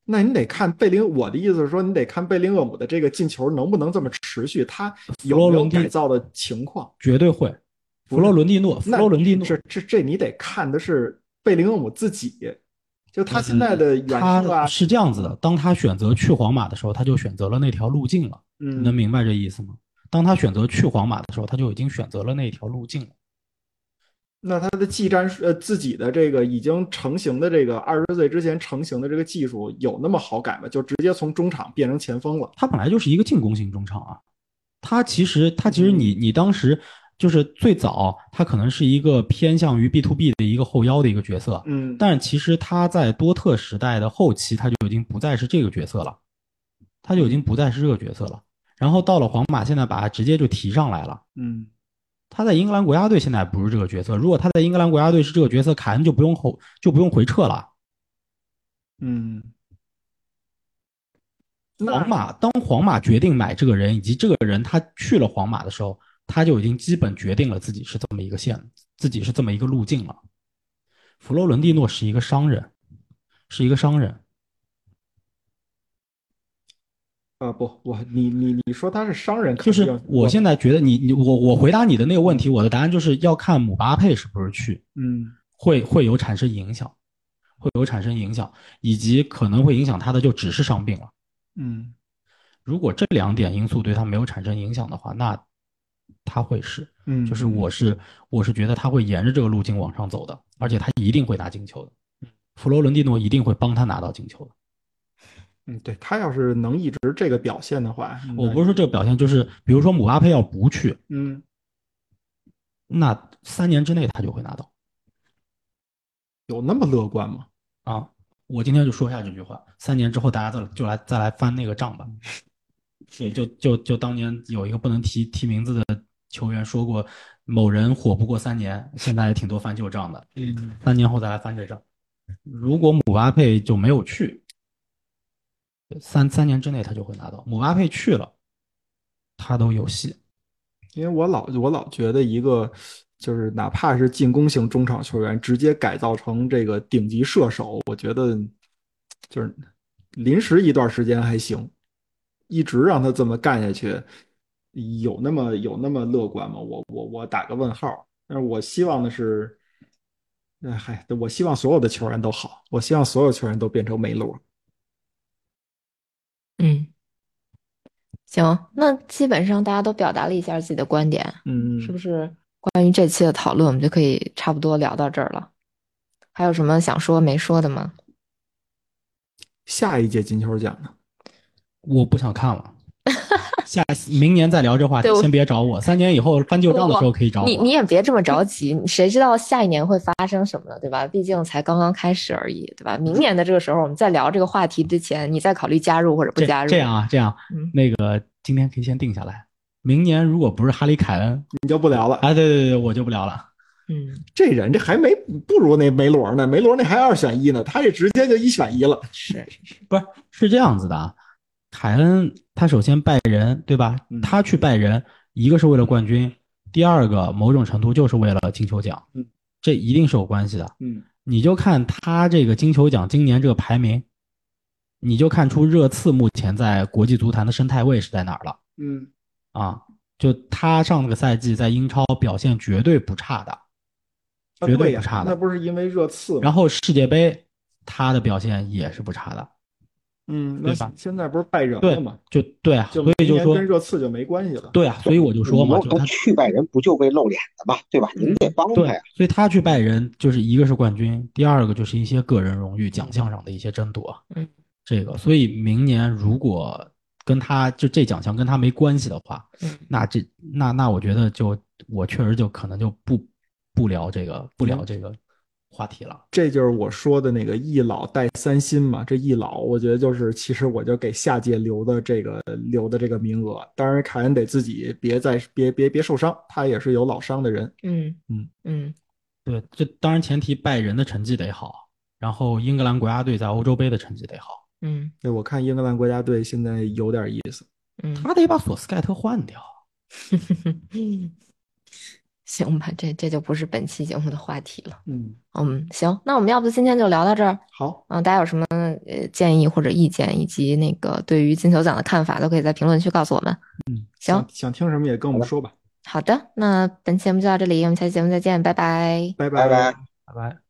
[0.09, 4.94] 那你得看贝林，我的意思是说，你得看贝林厄姆的这个进球能不能这么持续，他
[5.24, 6.88] 有没有改造的情况。
[7.00, 7.54] 绝对会。
[8.09, 12.38] 弗洛伦蒂诺，弗那洛伦蒂诺，这这这你得看的是贝林厄姆自己，
[13.11, 18.40] 就他现在的远射啊他，是这样子的：当他选择去皇马的时候，他就选择了那条路径了。
[18.59, 19.74] 你能嗯，明白这意思吗？
[20.09, 23.09] 当他选择去皇马的时候，他就已经选择了那条路径了。
[24.41, 30.68] 那他的技战术呃自己的这个已经成型的这个二十岁之前成型的这个技术有那么好改吗？
[30.68, 32.51] 就直接从中场变成前锋了？
[32.57, 34.18] 他本来就是一个进攻型中场啊。
[34.80, 36.80] 他其实他其实你你当时
[37.18, 46.16] 就是最早，他可能是一个偏向于 B to B 的一个后腰的一个角色，嗯，但其实他在多特时代的后期，他就已经不再是这个角色了，
[47.03, 48.41] 他就已经不再是这个角色了。
[48.76, 51.22] 然后到了皇马，现在把他直接就提上来了。
[51.34, 51.66] 嗯
[52.37, 57.66] 他在英格兰国家队现在不是这个角色，如果他在英格兰国家队是这个角色，凯恩就不用后就不用回撤了。
[58.99, 59.43] 嗯，
[61.78, 68.62] 皇马当皇马决定买这个人，以及这个人他去了皇马的时候，他就已经基本决定了自己是这么一个线，
[68.99, 70.14] 自己是这么一个路径了。
[71.20, 72.70] 弗洛伦蒂诺是一个商人，
[73.49, 74.14] 是一个商人。
[77.39, 86.91] 呃不，我你你你说他是商人，就是我现在觉得你你我我回答你的那个问题，我的答案就是要看姆巴佩是不是去，嗯会会有产生影响，
[87.59, 91.11] 会有产生影响，以及可能会影响他的就只是伤病了。
[91.57, 91.95] 嗯
[92.62, 95.39] 如果这两点因素对他没有产生影响的话，那
[96.24, 97.97] 他会是，嗯，就是我是
[98.30, 101.93] 我是觉得他会沿着这个路径往上走的，而且他一定会拿进球的。
[102.55, 104.51] 弗洛伦蒂诺一定会帮他拿到进球的。
[105.67, 111.43] 嗯，对他要是能一直这个表现的话，我不是说这个表现，就是比如说姆巴佩要不去，嗯
[112.87, 114.71] 那三年之内他就会拿到。
[116.47, 117.47] 有那么乐观吗？
[117.83, 118.09] 啊，
[118.47, 122.07] 我今天就说一下这句话，三年之后大家再就来再来翻那个账吧。
[123.19, 127.05] 对，就就就当年有一个不能提提名字的球员说过，
[127.45, 130.25] 某人火不过三年，现在也挺多翻旧账的。
[130.37, 131.83] 嗯三年后再来翻这账。
[132.45, 134.41] 如果姆巴佩就没有去，
[136.01, 137.43] 三三年之内他就会拿到。
[137.47, 138.32] 姆巴佩去了，
[139.37, 140.16] 他都有戏。
[140.95, 142.70] 因为我老我老觉得一个
[143.18, 148.34] 就是哪怕是进攻型中场球员，直接改造成这个顶级射手，我觉得
[149.28, 149.55] 就是
[150.12, 151.70] 临时一段时间还行，
[152.49, 154.03] 一直让他这么干下去，
[155.03, 156.59] 有那么有那么乐观吗？
[156.59, 158.07] 我我我打个问号。
[158.26, 159.57] 但是我希望的是，
[160.62, 164.37] 哎嗨，我希望所有的球员都好，我希望所有球员都变成梅罗。
[166.59, 166.86] 嗯，
[168.26, 175.50] 行，那基本上大家都表达了一下自己的观点，嗯，是不是关于这期的讨论，我们就可以差不多聊到这儿了。
[176.32, 177.92] 还有什么想说没说的吗？
[179.64, 180.90] 下一届金球奖呢？
[181.82, 182.74] 我不想看了。
[183.67, 185.81] 下明年再聊这话先别找我。
[185.81, 187.47] 三年以后翻旧账的时候可以找我。
[187.47, 190.79] 你你也别这么着急，谁知道下一年会发生什么呢？
[190.81, 191.07] 对吧？
[191.07, 192.97] 毕竟才刚刚开始而已，对吧？
[192.97, 196.71] 明年的这个时候，我们在聊这个话题之前，你再考虑加入或者不加入。
[196.71, 199.45] 这样啊，这样，嗯那个今天可以先定下来。
[199.83, 202.17] 明年如果不是哈里凯恩， 你就不聊了。
[202.17, 203.45] 哎，对对对，我就不聊了。
[203.89, 205.14] 嗯，这人这还没
[205.47, 209.01] 不如那梅罗呢，梅罗那还二选一呢，他这直接就一选一了。
[209.12, 211.14] 是是是不是是这样子的啊？
[211.79, 214.18] 凯恩他首先拜仁，对吧嗯？
[214.22, 215.05] 他去拜仁，
[215.35, 216.35] 一个是为了冠军，
[216.72, 219.27] 第二个某种程度就是为了金球奖，嗯，
[219.61, 220.66] 这一定是有关系的。
[220.81, 224.03] 嗯，你就看他这个金球奖今年这个排名，
[225.01, 229.09] 你就看出热刺目前在国际足坛的生态位是在哪儿了嗯，
[229.53, 229.83] 啊！
[230.18, 233.53] 就他上个赛季在英超表现绝对不差的，
[234.66, 236.41] 绝啊对不差的那不是因为热刺？
[236.41, 237.47] 然后世界杯
[237.85, 239.47] 他的表现也是不差的，
[240.29, 242.18] 嗯，那对吧现在不是拜仁对了吗？
[242.31, 244.70] 就对啊，所以就说跟热刺就没关系了。
[244.72, 248.09] 对啊，所以我就说嘛，他就他去拜仁不就为露脸的嘛，对吧？
[248.16, 254.16] 你们得帮他对呀。，所以他去拜仁就是一个是冠军，第二个就是一些个人荣誉奖项上的一些争夺。
[254.35, 254.47] 嗯，
[254.85, 256.85] 这个，所以明年如果
[257.24, 261.57] 跟他就这奖项跟他没关系的话，嗯那这那那我觉得就
[261.89, 263.24] 我确实就可能就不
[263.74, 265.12] 不聊这个不聊这个
[265.77, 266.18] 话题了。
[266.31, 269.05] 这就是我说的那个一老带三新嘛。
[269.05, 273.61] 这一老，我觉得就是其实我就给下届留的这个留的这个名额。
[273.77, 277.70] 当然，凯恩得自己别再别别别受伤，他也是有老伤的人。
[277.83, 278.95] 嗯嗯嗯
[279.45, 287.66] 对，这当然前提拜仁的成绩得好，然后英格兰国家队在欧洲杯的成绩得好，嗯对，我看英格兰国家队现在有点意思。
[288.03, 289.61] 嗯他得把索斯盖特换掉。
[292.47, 294.97] 嗯，行吧，这这就不是本期节目的话题了。
[295.07, 297.59] 嗯，嗯，行，那我们要不今天就聊到这儿。
[297.76, 303.53] 好，嗯，大家有什么呃建议或者意见，以及那个对于金球奖的看法，都可以在评论区告诉我们。
[303.90, 305.72] 嗯，行想想听什么也跟我们说吧。
[306.05, 309.51] 好的，那本期节目就到这里，我们下期节目再见，拜拜拜。
[309.51, 309.92] 拜拜拜。
[310.24, 310.66] 拜拜。